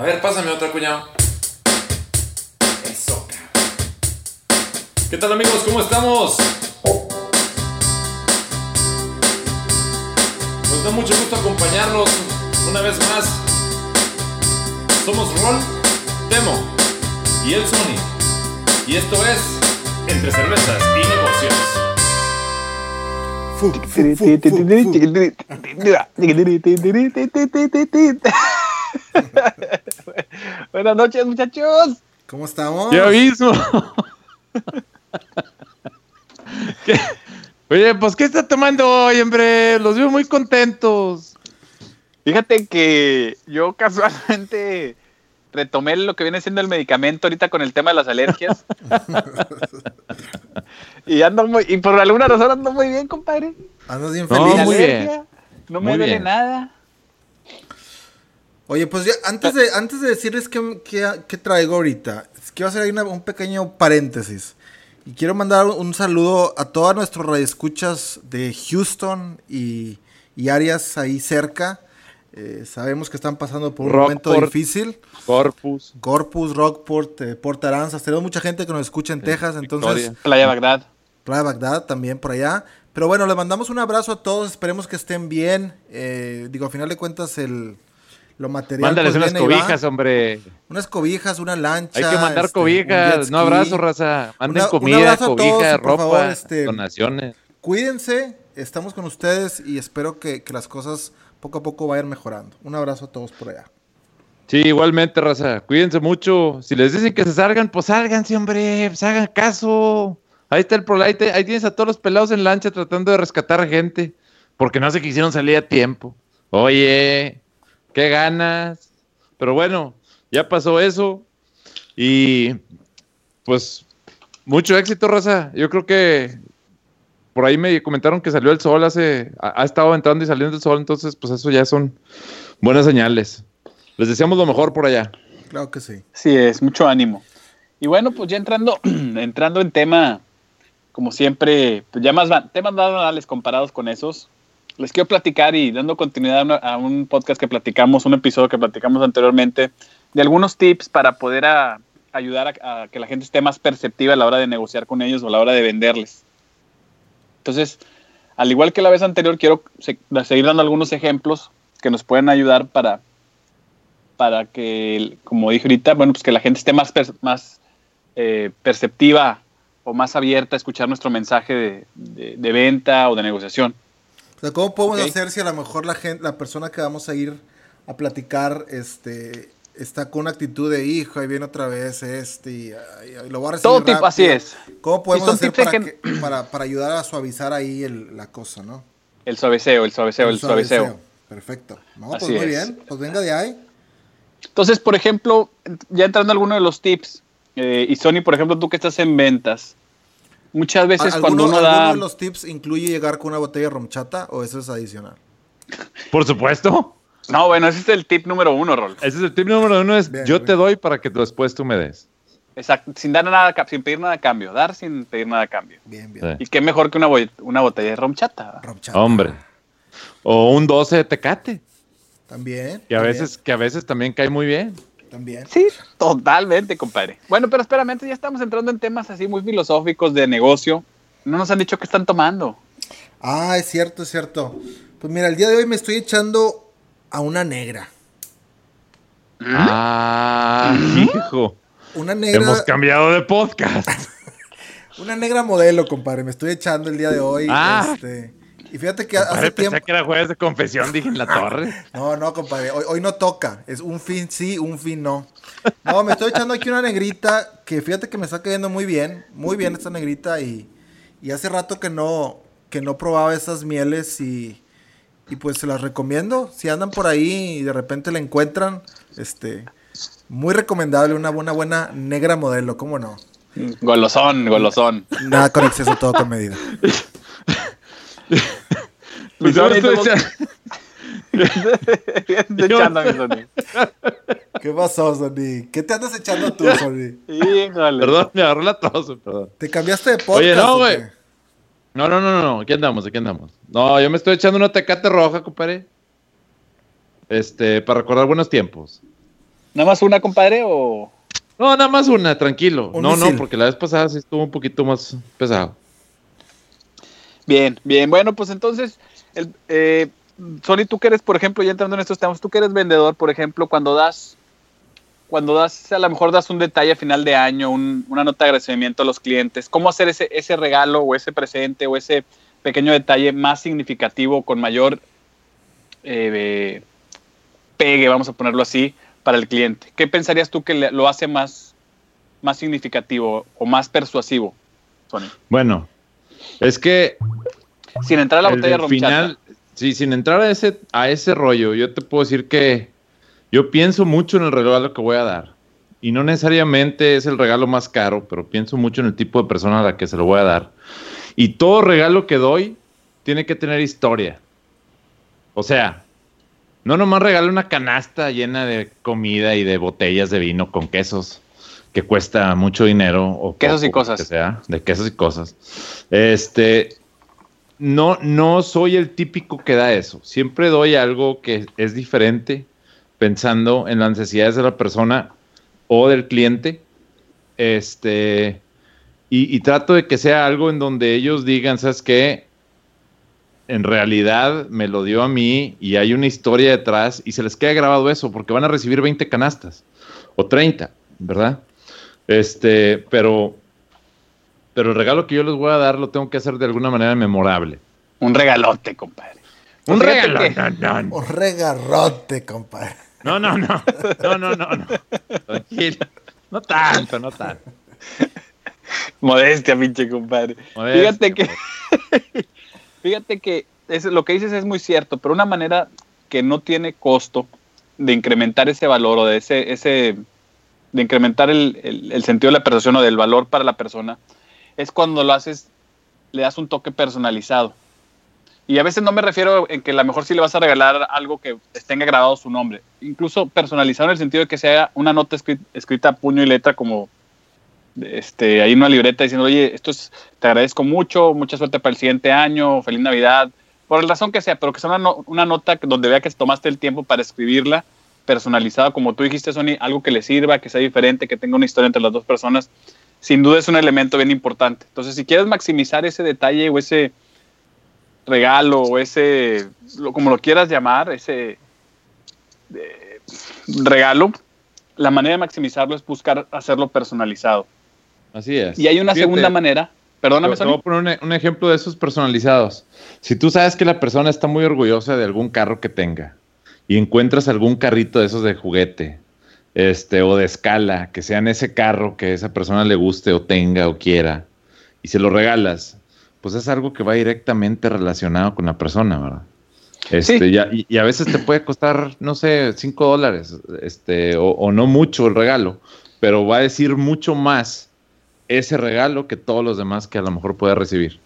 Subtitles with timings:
[0.00, 1.10] A ver, pásame otra, cuñado.
[2.90, 3.50] Eso, cabrón.
[5.10, 5.60] ¿Qué tal, amigos?
[5.62, 6.38] ¿Cómo estamos?
[10.70, 12.08] Nos da mucho gusto acompañarnos
[12.70, 13.28] una vez más.
[15.04, 15.60] Somos Ron,
[16.30, 16.58] Temo
[17.44, 17.98] y el Sony.
[18.86, 19.38] Y esto es
[20.06, 21.54] Entre Cervezas y Negocios.
[23.58, 24.24] Fu, fu, fu,
[30.72, 31.98] Buenas noches, muchachos.
[32.26, 32.94] ¿Cómo estamos?
[32.94, 33.52] Ya mismo.
[36.84, 36.98] ¿Qué?
[37.68, 39.78] Oye, pues, ¿qué está tomando hoy, hombre?
[39.78, 41.36] Los veo muy contentos.
[42.24, 44.96] Fíjate que yo casualmente
[45.52, 48.64] retomé lo que viene siendo el medicamento ahorita con el tema de las alergias.
[51.06, 53.54] y ando muy, y por alguna razón ando muy bien, compadre.
[53.88, 54.64] Andas bien No, feliz.
[54.64, 55.10] Muy bien.
[55.68, 56.24] No me Muy duele bien.
[56.24, 56.74] nada.
[58.72, 62.82] Oye, pues ya, antes de, antes de decirles qué, qué- qué traigo ahorita, quiero hacer
[62.82, 64.54] ahí una- un pequeño paréntesis.
[65.04, 69.98] Y quiero mandar un saludo a todos nuestros radioescuchas de Houston y,
[70.36, 71.80] y áreas ahí cerca.
[72.32, 75.00] Eh, sabemos que están pasando por un momento difícil.
[75.26, 75.94] Corpus.
[76.00, 78.04] Corpus, Rockport, eh, Port Aranzas.
[78.04, 79.94] Tenemos mucha gente que nos escucha en Texas, entonces...
[79.96, 80.22] Victoria.
[80.22, 80.86] Playa Bagdad.
[81.24, 82.64] Playa Bagdad también por allá.
[82.92, 84.48] Pero bueno, les mandamos un abrazo a todos.
[84.48, 85.74] Esperemos que estén bien.
[85.88, 87.76] Eh, digo, a final de cuentas, el,
[88.40, 88.88] lo material.
[88.88, 90.40] Mándales pues, unas cobijas, hombre.
[90.70, 91.98] Unas cobijas, una lancha.
[91.98, 93.24] Hay que mandar este, un cobijas.
[93.24, 93.32] ski.
[93.32, 94.34] No abrazo, raza.
[94.40, 97.36] Manden Una- un comida, abrazo a todos cobija, y por ropa, favor, este- donaciones.
[97.60, 102.56] Cuídense, estamos con ustedes y espero que, que las cosas poco a poco vayan mejorando.
[102.64, 103.64] Un abrazo a todos por allá.
[104.46, 105.60] Sí, igualmente, raza.
[105.60, 106.60] Cuídense mucho.
[106.62, 108.86] Si les dicen que se salgan, pues sálganse, hombre.
[108.88, 110.18] Pues hagan caso.
[110.48, 113.18] Ahí está el pro, ahí, ahí tienes a todos los pelados en lancha tratando de
[113.18, 114.14] rescatar gente.
[114.56, 116.16] Porque no se quisieron salir a tiempo.
[116.48, 117.42] Oye,
[117.92, 118.90] qué ganas.
[119.38, 119.94] Pero bueno,
[120.30, 121.22] ya pasó eso.
[121.96, 122.54] Y
[123.44, 123.84] pues
[124.44, 125.50] mucho éxito, raza.
[125.54, 126.38] Yo creo que
[127.32, 129.32] por ahí me comentaron que salió el sol hace.
[129.40, 130.78] Ha, ha estado entrando y saliendo el sol.
[130.78, 131.98] Entonces, pues eso ya son
[132.60, 133.44] buenas señales.
[133.96, 135.10] Les deseamos lo mejor por allá.
[135.48, 136.02] Claro que sí.
[136.12, 137.22] Sí, es mucho ánimo.
[137.80, 140.20] Y bueno, pues ya entrando, entrando en tema,
[140.92, 144.28] como siempre, pues ya más va- temas más banales comparados con esos,
[144.80, 149.02] les quiero platicar y dando continuidad a, un podcast que platicamos, un episodio que platicamos
[149.02, 149.70] anteriormente,
[150.14, 151.44] de algunos tips para poder
[152.12, 155.22] ayudar a, que la gente esté más perceptiva a la hora de negociar con ellos
[155.22, 156.24] o a la hora de venderles.
[157.38, 157.78] Entonces,
[158.36, 161.50] al igual que la vez anterior, quiero se- seguir dando algunos ejemplos
[161.82, 163.00] que nos pueden ayudar para,
[164.16, 167.60] para que, como dije ahorita, bueno, pues que la gente esté más, más
[168.16, 169.42] eh, perceptiva
[169.84, 173.74] o más abierta a escuchar nuestro mensaje de venta o de negociación.
[174.40, 177.08] O sea, ¿cómo podemos hacer si a lo mejor la gente, la persona que vamos
[177.10, 177.34] a ir
[177.86, 182.70] a platicar, este, está con una actitud de hijo, ahí viene otra vez este, y,
[183.28, 184.06] lo voy a recibir Todo tipo, rápido"?
[184.06, 184.56] así es.
[184.80, 188.62] ¿Cómo podemos hacer para, que- que- para, para ayudar a suavizar ahí el- la cosa,
[188.62, 188.82] no?
[189.26, 190.98] El suaveceo, el suaveceo, el, suaveceo.
[191.28, 191.78] Perfecto.
[191.96, 192.46] No, pues Así muy es.
[192.48, 192.78] bien.
[192.88, 193.66] Pues venga de ahí.
[194.44, 195.50] Entonces, por ejemplo,
[195.90, 197.22] ya entrando a alguno de los tips,
[197.56, 199.76] eh, y Sony, por ejemplo, tú que estás en ventas,
[200.52, 201.92] muchas veces ¿Alguno, cuando uno alguno da...
[201.92, 205.14] de los tips incluye llegar con una botella de romchata o eso es adicional?
[206.10, 206.96] Por supuesto.
[207.28, 208.96] No, bueno, ese es el tip número uno, Rol.
[209.02, 210.46] Ese es el tip número uno, es Bien, yo bien.
[210.46, 212.08] te doy para que después tú me des.
[212.56, 215.78] Exacto, sin dar nada, sin pedir nada a cambio, dar sin pedir nada a cambio.
[215.84, 216.36] Bien, bien.
[216.38, 216.44] Sí.
[216.44, 218.60] Y qué mejor que una, bo- una botella de romchata.
[218.62, 218.98] Romchata.
[218.98, 219.32] Hombre.
[220.24, 221.60] O un 12 de tecate,
[222.26, 222.82] También.
[222.88, 224.74] que a también, veces, que a veces también cae muy bien.
[225.10, 225.44] También.
[225.48, 225.66] Sí,
[225.98, 227.18] totalmente, compadre.
[227.28, 230.84] Bueno, pero espérame, antes ya estamos entrando en temas así muy filosóficos de negocio.
[231.24, 232.56] No nos han dicho qué están tomando.
[233.20, 234.58] Ah, es cierto, es cierto.
[235.00, 236.70] Pues mira, el día de hoy me estoy echando
[237.10, 237.88] a una negra.
[239.40, 241.56] Ah, hijo.
[241.94, 242.42] Una negra.
[242.42, 243.88] Hemos cambiado de podcast.
[244.98, 246.24] Una negra modelo, compadre.
[246.24, 247.46] Me estoy echando el día de hoy.
[247.48, 247.92] Ah.
[247.94, 248.34] este,
[248.72, 249.70] y fíjate que hace Compadre, tiempo.
[249.72, 251.72] pensé que era jueves de confesión, dije en la torre.
[251.92, 252.70] No, no, compadre.
[252.70, 253.62] Hoy, hoy no toca.
[253.66, 255.26] Es un fin sí, un fin no.
[255.84, 259.24] No, me estoy echando aquí una negrita que fíjate que me está cayendo muy bien.
[259.34, 260.40] Muy bien esta negrita.
[260.40, 260.68] Y,
[261.22, 262.40] y hace rato que no,
[262.70, 264.62] que no probaba esas mieles y,
[265.28, 266.50] y pues se las recomiendo.
[266.54, 268.82] Si andan por ahí y de repente la encuentran,
[269.16, 269.64] este,
[270.28, 271.14] muy recomendable.
[271.14, 273.16] Una buena, buena negra modelo, ¿cómo no?
[273.80, 275.06] Golosón, golosón.
[275.22, 276.56] Nada con exceso, todo con medida.
[279.38, 280.32] Pues yo estoy ¿cómo- echa-
[281.32, 283.46] Estoy echando a mi Sony.
[284.60, 285.68] ¿Qué pasó, Sony?
[285.72, 287.16] ¿Qué te andas echando tú, Sony?
[287.28, 288.00] Híjole.
[288.00, 289.48] Perdón, me agarró la tos, perdón.
[289.58, 290.38] ¿Te cambiaste de podcast?
[290.38, 290.98] Oye, no, güey.
[291.94, 293.50] No, no, no, no, aquí andamos, aquí andamos.
[293.68, 295.86] No, yo me estoy echando una tecate roja, compadre.
[297.28, 299.00] Este, para recordar buenos tiempos.
[299.74, 301.10] ¿Nada más una, compadre, o...?
[301.58, 302.90] No, nada más una, tranquilo.
[302.92, 303.32] Un no, misil.
[303.32, 305.74] no, porque la vez pasada sí estuvo un poquito más pesado.
[307.50, 308.08] Bien, bien.
[308.10, 308.96] Bueno, pues entonces,
[309.66, 310.06] eh,
[310.62, 313.16] Sony, tú que eres, por ejemplo, ya entrando en estos temas, tú que eres vendedor,
[313.16, 314.36] por ejemplo, cuando das,
[315.26, 318.44] cuando das, a lo mejor das un detalle a final de año, un- una nota
[318.44, 322.22] de agradecimiento a los clientes, ¿cómo hacer ese, ese regalo o ese presente o ese
[322.62, 325.00] pequeño detalle más significativo, con mayor
[326.04, 326.82] eh,
[327.76, 328.94] pegue, vamos a ponerlo así,
[329.24, 329.88] para el cliente?
[329.96, 331.74] ¿Qué pensarías tú que le- lo hace más,
[332.42, 334.54] más significativo o más persuasivo,
[335.10, 335.28] Sony?
[335.48, 335.88] Bueno,
[336.60, 337.16] es que
[338.02, 339.38] Sin entrar a la el botella final,
[339.74, 342.88] sí, sin entrar a ese, a ese rollo, yo te puedo decir que
[343.52, 345.54] yo pienso mucho en el regalo que voy a dar.
[346.02, 349.48] Y no necesariamente es el regalo más caro, pero pienso mucho en el tipo de
[349.48, 350.70] persona a la que se lo voy a dar.
[351.36, 352.76] Y todo regalo que doy
[353.22, 354.38] tiene que tener historia.
[355.54, 356.04] O sea,
[356.84, 361.42] no nomás regalo una canasta llena de comida y de botellas de vino con quesos
[361.92, 364.20] que cuesta mucho dinero o Quesos y cosas.
[364.20, 365.56] que sea, de quesos y cosas.
[366.10, 366.96] Este,
[367.80, 370.20] no, no soy el típico que da eso.
[370.22, 372.66] Siempre doy algo que es diferente,
[373.18, 375.30] pensando en las necesidades de la persona
[375.88, 376.80] o del cliente.
[377.56, 378.60] Este,
[379.30, 382.44] y, trato de que sea algo en donde ellos digan, ¿sabes qué?
[383.66, 387.56] En realidad me lo dio a mí y hay una historia detrás y se les
[387.56, 389.84] queda grabado eso porque van a recibir 20 canastas
[390.36, 391.60] o 30, ¿verdad?
[392.26, 393.56] Este, pero,
[394.80, 396.88] pero el regalo que yo les voy a dar lo tengo que hacer de alguna
[396.90, 397.78] manera memorable.
[398.18, 399.34] Un regalote, compadre.
[399.86, 400.54] Un Pues fíjate regalo.
[400.74, 402.96] que- No, no, Un regarrote, compadre.
[403.22, 403.82] no, no, no,
[404.22, 404.86] no, no, no, no.
[405.46, 406.06] Tranquilo.
[406.50, 407.70] No tanto, no tanto.
[409.20, 410.56] Modestia, pinche compadre.
[410.74, 411.50] Modestia, Fíjate que,
[413.02, 415.88] fíjate que es, lo que dices es muy cierto, pero una manera
[416.30, 417.46] que no tiene costo
[417.98, 420.16] de incrementar ese valor o de ese, ese
[420.92, 424.16] de incrementar el, el- el sentido de la percepción o del valor para la persona
[424.80, 425.68] es cuando lo haces,
[426.32, 427.74] le das un toque personalizado.
[428.66, 430.60] Y a veces no me refiero en que a lo mejor sí le vas a
[430.60, 431.56] regalar algo que
[431.86, 432.82] tenga grabado su nombre.
[433.00, 436.46] Incluso personalizado en el sentido de que sea una nota escri- escrita a puño y
[436.46, 437.08] letra como
[438.00, 441.96] este, hay una libreta diciendo, oye, esto es, te agradezco mucho, mucha suerte para el
[441.96, 443.50] siguiente año, feliz Navidad,
[443.88, 446.68] por la razón que sea, pero que sea una, una nota donde vea que tomaste
[446.68, 447.84] el tiempo para escribirla,
[448.24, 451.64] personalizada, como tú dijiste, Sony, algo que le sirva, que sea diferente, que tenga una
[451.64, 452.70] historia entre las dos personas,
[453.20, 454.86] sin duda es un elemento bien importante.
[454.88, 457.12] Entonces, si quieres maximizar ese detalle o ese
[458.26, 459.68] regalo o ese,
[459.98, 461.58] lo- como lo quieras llamar, ese
[462.74, 463.20] eh,
[463.84, 464.32] regalo,
[464.96, 467.66] la manera de maximizarlo es buscar hacerlo personalizado.
[468.32, 468.78] Así es.
[468.78, 469.90] Y hay una Fíjate, segunda manera.
[470.20, 472.84] Perdóname, Te, te voy a poner un, un ejemplo de esos personalizados.
[473.20, 476.36] Si tú sabes que la persona está muy orgullosa de algún carro que tenga
[476.86, 479.18] y encuentras algún carrito de esos de juguete,
[479.74, 483.42] este, o de escala, que sea en ese carro que esa persona le guste o
[483.42, 484.46] tenga o quiera,
[485.02, 485.96] y se lo regalas,
[486.40, 489.42] pues es algo que va directamente relacionado con la persona, ¿verdad?
[490.10, 490.50] Este, Sí.
[490.52, 494.72] ya- y, y a veces te puede costar, no sé, cinco dólares, este, o, o
[494.72, 495.78] no mucho el regalo,
[496.18, 497.88] pero va a decir mucho más
[498.48, 501.20] ese regalo que todos los demás que a lo mejor puede recibir.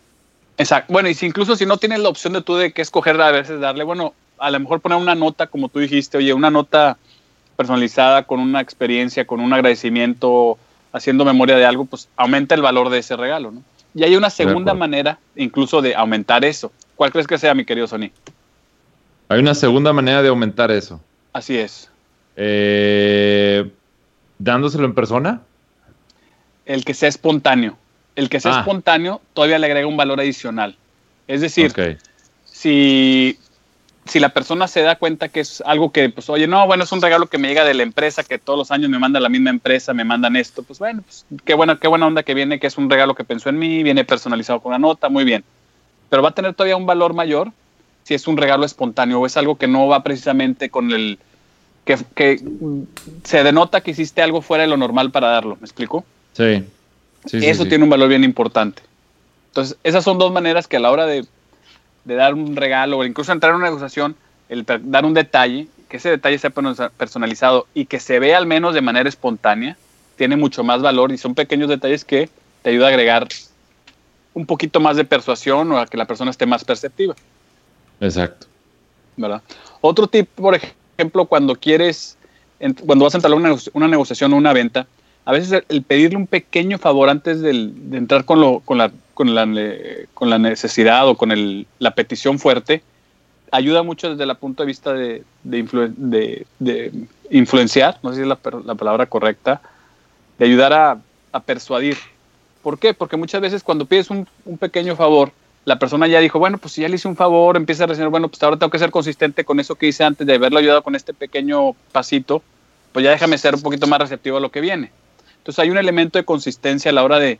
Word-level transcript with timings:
Exacto. 0.58 0.92
Bueno, 0.92 1.08
y 1.08 1.14
si 1.14 1.26
incluso 1.26 1.56
si 1.56 1.64
no 1.66 1.78
tienes 1.78 2.00
la 2.00 2.08
opción 2.10 2.32
de 2.34 2.42
tú 2.42 2.56
de 2.56 2.72
qué 2.72 2.82
escoger 2.82 3.18
a 3.20 3.30
veces 3.30 3.58
darle, 3.60 3.82
bueno, 3.84 4.12
a 4.38 4.50
lo 4.50 4.60
mejor 4.60 4.80
poner 4.80 4.98
una 4.98 5.14
nota, 5.14 5.46
como 5.46 5.68
tú 5.68 5.78
dijiste, 5.78 6.18
oye, 6.18 6.34
una 6.34 6.50
nota 6.50 6.98
personalizada 7.56 8.24
con 8.24 8.40
una 8.40 8.60
experiencia, 8.60 9.26
con 9.26 9.40
un 9.40 9.52
agradecimiento, 9.52 10.58
haciendo 10.92 11.24
memoria 11.24 11.56
de 11.56 11.64
algo, 11.66 11.84
pues 11.84 12.08
aumenta 12.16 12.54
el 12.54 12.62
valor 12.62 12.90
de 12.90 12.98
ese 12.98 13.16
regalo, 13.16 13.50
¿no? 13.50 13.62
Y 13.94 14.02
hay 14.02 14.16
una 14.16 14.30
segunda 14.30 14.74
manera 14.74 15.18
incluso 15.36 15.80
de 15.80 15.94
aumentar 15.94 16.44
eso. 16.44 16.72
¿Cuál 16.96 17.12
crees 17.12 17.26
que 17.26 17.38
sea, 17.38 17.54
mi 17.54 17.64
querido 17.64 17.86
Sony? 17.86 18.10
Hay 19.28 19.38
una 19.38 19.54
segunda 19.54 19.92
manera 19.92 20.20
de 20.22 20.28
aumentar 20.28 20.70
eso. 20.70 21.00
Así 21.32 21.56
es. 21.56 21.90
Eh, 22.36 23.70
dándoselo 24.38 24.84
en 24.84 24.94
persona. 24.94 25.42
El 26.66 26.84
que 26.84 26.94
sea 26.94 27.08
espontáneo. 27.08 27.76
El 28.16 28.28
que 28.28 28.40
sea 28.40 28.56
Ah. 28.56 28.60
espontáneo 28.60 29.20
todavía 29.32 29.58
le 29.58 29.66
agrega 29.66 29.86
un 29.86 29.96
valor 29.96 30.20
adicional. 30.20 30.76
Es 31.26 31.40
decir, 31.40 31.72
si, 32.44 33.38
si 34.06 34.20
la 34.20 34.30
persona 34.30 34.68
se 34.68 34.82
da 34.82 34.96
cuenta 34.96 35.28
que 35.28 35.40
es 35.40 35.62
algo 35.64 35.90
que, 35.90 36.10
pues, 36.10 36.28
oye, 36.28 36.46
no, 36.46 36.66
bueno, 36.66 36.84
es 36.84 36.92
un 36.92 37.00
regalo 37.00 37.26
que 37.26 37.38
me 37.38 37.48
llega 37.48 37.64
de 37.64 37.74
la 37.74 37.82
empresa, 37.82 38.22
que 38.22 38.38
todos 38.38 38.58
los 38.58 38.70
años 38.70 38.90
me 38.90 38.98
manda 38.98 39.18
la 39.18 39.28
misma 39.28 39.50
empresa, 39.50 39.94
me 39.94 40.04
mandan 40.04 40.36
esto, 40.36 40.62
pues 40.62 40.78
bueno, 40.78 41.02
pues, 41.02 41.24
qué, 41.44 41.54
buena, 41.54 41.78
qué 41.78 41.88
buena 41.88 42.06
onda 42.06 42.22
que 42.22 42.34
viene, 42.34 42.60
que 42.60 42.66
es 42.66 42.76
un 42.76 42.90
regalo 42.90 43.14
que 43.14 43.24
pensó 43.24 43.48
en 43.48 43.58
mí, 43.58 43.82
viene 43.82 44.04
personalizado 44.04 44.60
con 44.60 44.70
una 44.70 44.78
nota, 44.78 45.08
muy 45.08 45.24
bien. 45.24 45.42
Pero 46.10 46.22
va 46.22 46.28
a 46.30 46.34
tener 46.34 46.54
todavía 46.54 46.76
un 46.76 46.86
valor 46.86 47.14
mayor 47.14 47.50
si 48.02 48.14
es 48.14 48.28
un 48.28 48.36
regalo 48.36 48.66
espontáneo 48.66 49.20
o 49.20 49.26
es 49.26 49.36
algo 49.38 49.56
que 49.56 49.66
no 49.66 49.88
va 49.88 50.02
precisamente 50.02 50.68
con 50.68 50.92
el... 50.92 51.18
que, 51.86 51.96
que 52.14 52.40
se 53.24 53.42
denota 53.42 53.80
que 53.80 53.92
hiciste 53.92 54.20
algo 54.20 54.42
fuera 54.42 54.64
de 54.64 54.68
lo 54.68 54.76
normal 54.76 55.10
para 55.10 55.28
darlo, 55.28 55.56
¿me 55.60 55.64
explico? 55.64 56.04
Sí. 56.34 56.62
Sí, 57.24 57.38
Eso 57.42 57.62
sí. 57.62 57.70
tiene 57.70 57.84
un 57.84 57.90
valor 57.90 58.10
bien 58.10 58.22
importante. 58.22 58.82
Entonces, 59.48 59.78
esas 59.82 60.04
son 60.04 60.18
dos 60.18 60.30
maneras 60.30 60.68
que 60.68 60.76
a 60.76 60.80
la 60.80 60.90
hora 60.90 61.06
de, 61.06 61.24
de 62.04 62.14
dar 62.14 62.34
un 62.34 62.56
regalo 62.56 62.98
o 62.98 63.04
incluso 63.04 63.32
entrar 63.32 63.50
en 63.50 63.56
una 63.56 63.66
negociación, 63.66 64.16
el 64.48 64.64
dar 64.64 65.04
un 65.04 65.14
detalle, 65.14 65.68
que 65.88 65.96
ese 65.96 66.10
detalle 66.10 66.38
sea 66.38 66.50
perso- 66.50 66.90
personalizado 66.90 67.66
y 67.74 67.86
que 67.86 68.00
se 68.00 68.18
vea 68.18 68.38
al 68.38 68.46
menos 68.46 68.74
de 68.74 68.80
manera 68.80 69.08
espontánea, 69.08 69.76
tiene 70.16 70.36
mucho 70.36 70.62
más 70.64 70.82
valor 70.82 71.12
y 71.12 71.18
son 71.18 71.34
pequeños 71.34 71.68
detalles 71.68 72.04
que 72.04 72.28
te 72.62 72.70
ayuda 72.70 72.86
a 72.86 72.88
agregar 72.90 73.28
un 74.32 74.46
poquito 74.46 74.80
más 74.80 74.96
de 74.96 75.04
persuasión 75.04 75.70
o 75.72 75.78
a 75.78 75.86
que 75.86 75.96
la 75.96 76.04
persona 76.06 76.30
esté 76.30 76.46
más 76.46 76.64
perceptiva. 76.64 77.14
Exacto. 78.00 78.46
¿verdad? 79.16 79.42
Otro 79.80 80.06
tip, 80.06 80.28
por 80.34 80.58
ejemplo, 80.96 81.26
cuando 81.26 81.54
quieres, 81.54 82.16
cuando 82.84 83.04
vas 83.04 83.14
a 83.14 83.18
entablar 83.18 83.38
una, 83.38 83.56
una 83.72 83.88
negociación 83.88 84.32
o 84.32 84.36
una 84.36 84.52
venta, 84.52 84.86
a 85.24 85.32
veces 85.32 85.64
el, 85.68 85.82
pedirle 85.82 86.16
un 86.16 86.26
pequeño 86.26 86.78
favor 86.78 87.08
antes 87.08 87.40
del- 87.40 87.90
de 87.90 87.98
entrar 87.98 88.24
con, 88.24 88.40
lo, 88.40 88.60
con, 88.60 88.78
la, 88.78 88.90
con, 89.14 89.34
la, 89.34 89.44
eh, 89.56 90.06
con 90.14 90.30
la 90.30 90.38
necesidad 90.38 91.08
o 91.08 91.16
con 91.16 91.32
el- 91.32 91.66
la 91.78 91.94
petición 91.94 92.38
fuerte, 92.38 92.82
ayuda 93.50 93.82
mucho 93.82 94.10
desde 94.10 94.24
el 94.24 94.36
punto 94.36 94.62
de 94.62 94.66
vista 94.66 94.92
de, 94.92 95.22
de, 95.44 96.92
influenciar, 97.30 97.98
no 98.02 98.10
sé 98.10 98.16
si 98.16 98.22
es 98.22 98.28
la, 98.28 98.38
la 98.64 98.74
palabra 98.74 99.06
correcta, 99.06 99.60
de 100.38 100.44
ayudar 100.44 100.72
a, 100.72 100.98
a, 101.32 101.40
persuadir. 101.40 101.96
¿Por 102.62 102.78
qué? 102.78 102.94
Porque 102.94 103.16
muchas 103.16 103.40
veces 103.40 103.62
cuando 103.62 103.86
pides 103.86 104.10
un, 104.10 104.26
un, 104.44 104.58
pequeño 104.58 104.96
favor, 104.96 105.32
la 105.64 105.78
persona 105.78 106.06
ya 106.06 106.20
dijo, 106.20 106.38
bueno, 106.38 106.58
pues 106.58 106.74
si 106.74 106.82
ya 106.82 106.88
le 106.88 106.96
hice 106.96 107.08
un 107.08 107.16
favor, 107.16 107.56
empieza 107.56 107.84
a 107.84 107.86
decir, 107.86 108.06
bueno, 108.08 108.28
pues 108.28 108.42
ahora 108.42 108.56
tengo 108.56 108.70
que 108.70 108.78
ser 108.78 108.90
consistente 108.90 109.44
con 109.44 109.60
eso 109.60 109.76
que 109.76 109.86
hice 109.86 110.04
antes 110.04 110.26
de 110.26 110.34
haberlo 110.34 110.58
ayudado 110.58 110.82
con 110.82 110.94
este 110.94 111.14
pequeño 111.14 111.72
pasito, 111.92 112.42
pues 112.92 113.04
ya 113.04 113.10
déjame 113.10 113.38
ser 113.38 113.54
un 113.54 113.62
poquito 113.62 113.86
más 113.86 114.00
receptivo 114.00 114.36
a 114.36 114.40
lo 114.40 114.50
que 114.50 114.60
viene. 114.60 114.90
Entonces 115.44 115.58
hay 115.58 115.70
un 115.70 115.76
elemento 115.76 116.18
de 116.18 116.24
consistencia 116.24 116.90
a 116.90 116.94
la 116.94 117.04
hora 117.04 117.18
de, 117.18 117.38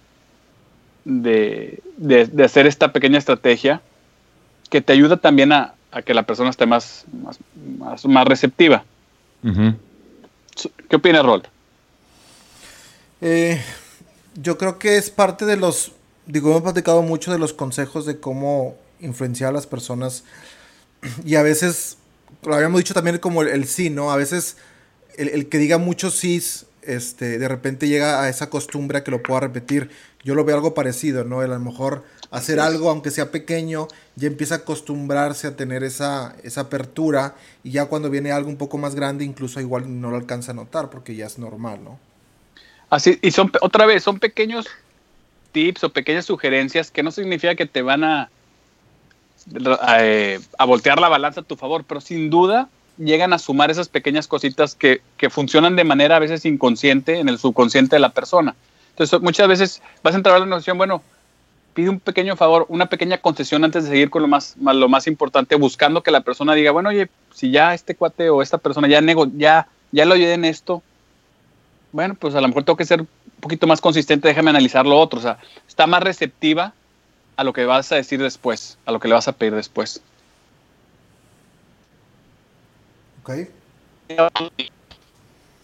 de, 1.07 1.81
de 1.97 2.45
hacer 2.45 2.67
esta 2.67 2.93
pequeña 2.93 3.17
estrategia 3.17 3.81
que 4.69 4.83
te 4.83 4.93
ayuda 4.93 5.17
también 5.17 5.53
a, 5.53 5.75
a 5.95 6.03
que 6.03 6.13
la 6.13 6.25
persona 6.25 6.51
esté 6.51 6.67
más, 6.67 7.05
más, 7.79 8.05
más, 8.05 8.27
receptiva. 8.27 8.85
¿Qué 10.89 10.97
opina 10.97 11.23
Rol? 11.23 11.45
Eh, 13.21 13.63
yo 14.35 14.59
creo 14.59 14.79
que 14.81 14.97
es 14.97 15.11
parte 15.11 15.47
de 15.47 15.57
los, 15.57 15.93
digo, 16.27 16.51
hemos 16.51 16.63
platicado 16.63 17.01
mucho 17.03 17.31
de 17.31 17.39
los 17.39 17.53
consejos 17.53 18.07
de 18.07 18.19
cómo 18.19 18.77
influenciar 19.01 19.51
a 19.51 19.53
las 19.53 19.69
personas 19.69 20.25
y 21.25 21.37
a 21.37 21.43
veces, 21.43 21.97
lo 22.43 22.57
habíamos 22.57 22.81
dicho 22.81 22.93
también 22.93 23.19
como 23.19 23.43
el, 23.43 23.65
sí, 23.67 23.89
¿no? 23.89 24.11
A 24.11 24.17
veces 24.17 24.57
el, 25.17 25.29
el, 25.29 25.49
que 25.49 25.59
diga 25.59 25.79
muchos 25.79 26.17
sís, 26.17 26.67
este, 26.87 27.39
de 27.39 27.49
repente 27.49 27.89
llega 27.89 28.23
a 28.23 28.29
esa 28.29 28.51
costumbre 28.51 28.99
a 28.99 29.05
que 29.05 29.11
lo 29.11 29.23
pueda 29.23 29.41
repetir. 29.41 29.91
Yo 30.23 30.35
lo 30.35 30.45
veo 30.45 30.57
algo 30.57 30.75
parecido, 30.75 31.25
¿no? 31.25 31.41
a 31.41 31.47
lo 31.47 31.61
mejor 31.61 32.05
hacer 32.31 32.59
algo, 32.59 32.91
aunque 32.91 33.11
sea 33.11 33.31
pequeño, 33.31 33.89
ya 34.17 34.27
empieza 34.27 34.55
a 34.55 34.59
acostumbrarse 34.59 35.47
a 35.47 35.57
tener 35.57 35.85
esa, 35.85 36.35
esa 36.43 36.63
apertura 36.63 37.37
y 37.63 37.73
ya 37.73 37.87
cuando 37.87 38.11
viene 38.11 38.33
algo 38.33 38.49
un 38.49 38.57
poco 38.57 38.79
más 38.79 38.95
grande, 38.95 39.25
incluso 39.25 39.61
igual 39.61 40.01
no 40.01 40.11
lo 40.11 40.17
alcanza 40.17 40.53
a 40.53 40.55
notar 40.55 40.91
porque 40.91 41.15
ya 41.15 41.27
es 41.27 41.39
normal, 41.39 41.85
¿no? 41.85 41.99
Así, 42.91 43.19
y 43.23 43.31
son, 43.31 43.53
otra 43.61 43.87
vez, 43.87 44.03
son 44.03 44.19
pequeños 44.19 44.67
tips 45.53 45.85
o 45.85 45.93
pequeñas 45.93 46.27
sugerencias 46.27 46.91
que 46.91 47.03
no 47.03 47.11
significa 47.11 47.55
que 47.55 47.67
te 47.67 47.83
van 47.83 48.05
a, 48.05 48.31
a, 49.81 50.05
eh, 50.05 50.41
voltear 50.67 51.01
la 51.01 51.09
balanza 51.09 51.41
a 51.41 51.45
tu 51.45 51.57
favor, 51.57 51.85
pero 51.85 52.01
sin 52.01 52.31
duda 52.31 52.69
llegan 52.99 53.33
a 53.33 53.39
sumar 53.39 53.71
esas 53.71 53.89
pequeñas 53.89 54.29
cositas 54.29 54.75
que, 54.75 55.03
que 55.17 55.31
funcionan 55.31 55.77
de 55.77 55.85
manera 55.85 56.17
a 56.17 56.21
veces 56.21 56.45
inconsciente 56.45 57.19
en 57.19 57.29
el 57.29 57.39
subconsciente 57.39 57.97
de 57.97 58.01
la 58.01 58.11
persona. 58.11 58.55
Entonces, 58.91 59.21
muchas 59.21 59.49
veces 59.49 59.83
vas 60.03 60.15
a 60.15 60.19
entrar 60.19 60.37
a 60.37 60.39
la 60.39 60.47
negociación, 60.47 60.79
bueno, 60.79 61.03
pide 61.75 61.91
un 61.91 61.99
pequeño 61.99 62.37
favor, 62.37 62.67
una 62.69 62.87
pequeña 62.87 63.19
concesión 63.19 63.65
antes 63.65 63.85
de 63.85 63.91
seguir 63.91 64.11
con 64.11 64.23
lo 64.23 64.29
más, 64.29 64.57
lo 64.57 64.89
más 64.89 65.07
importante, 65.07 65.57
buscando 65.57 66.03
que 66.03 66.13
la 66.13 66.21
persona 66.21 66.55
diga, 66.55 66.71
bueno, 66.71 66.91
oye, 66.91 67.09
si 67.33 67.51
ya 67.51 67.75
este 67.75 67.97
cuate 67.97 68.31
o 68.31 68.41
esta 68.41 68.59
persona 68.59 68.87
ya 68.87 69.01
nego, 69.01 69.27
ya, 69.37 69.67
ya 69.91 70.05
lo 70.05 70.15
ayudé 70.15 70.35
en 70.35 70.45
esto, 70.45 70.83
bueno, 71.91 72.15
pues 72.15 72.35
a 72.35 72.41
lo 72.41 72.49
mejor 72.49 72.65
tengo 72.65 72.77
que 72.77 72.85
ser 72.85 73.03
un 73.03 73.09
poquito 73.41 73.67
más 73.67 73.81
consistente, 73.81 74.29
déjame 74.29 74.51
analizar 74.51 74.87
lo 74.87 74.99
otro. 74.99 75.19
O 75.19 75.23
sea, 75.23 75.39
está 75.69 75.87
más 75.87 76.03
receptiva 76.03 76.73
a 77.37 77.45
lo 77.45 77.53
que 77.53 77.65
vas 77.65 77.91
a 77.93 77.97
decir 77.97 78.23
después, 78.23 78.79
a 78.87 78.93
lo 78.93 79.01
que 79.01 79.09
le 79.09 79.15
vas 79.15 79.29
a 79.29 79.33
pedir 79.33 79.55
después. 79.55 80.01
Ok. 83.25 83.49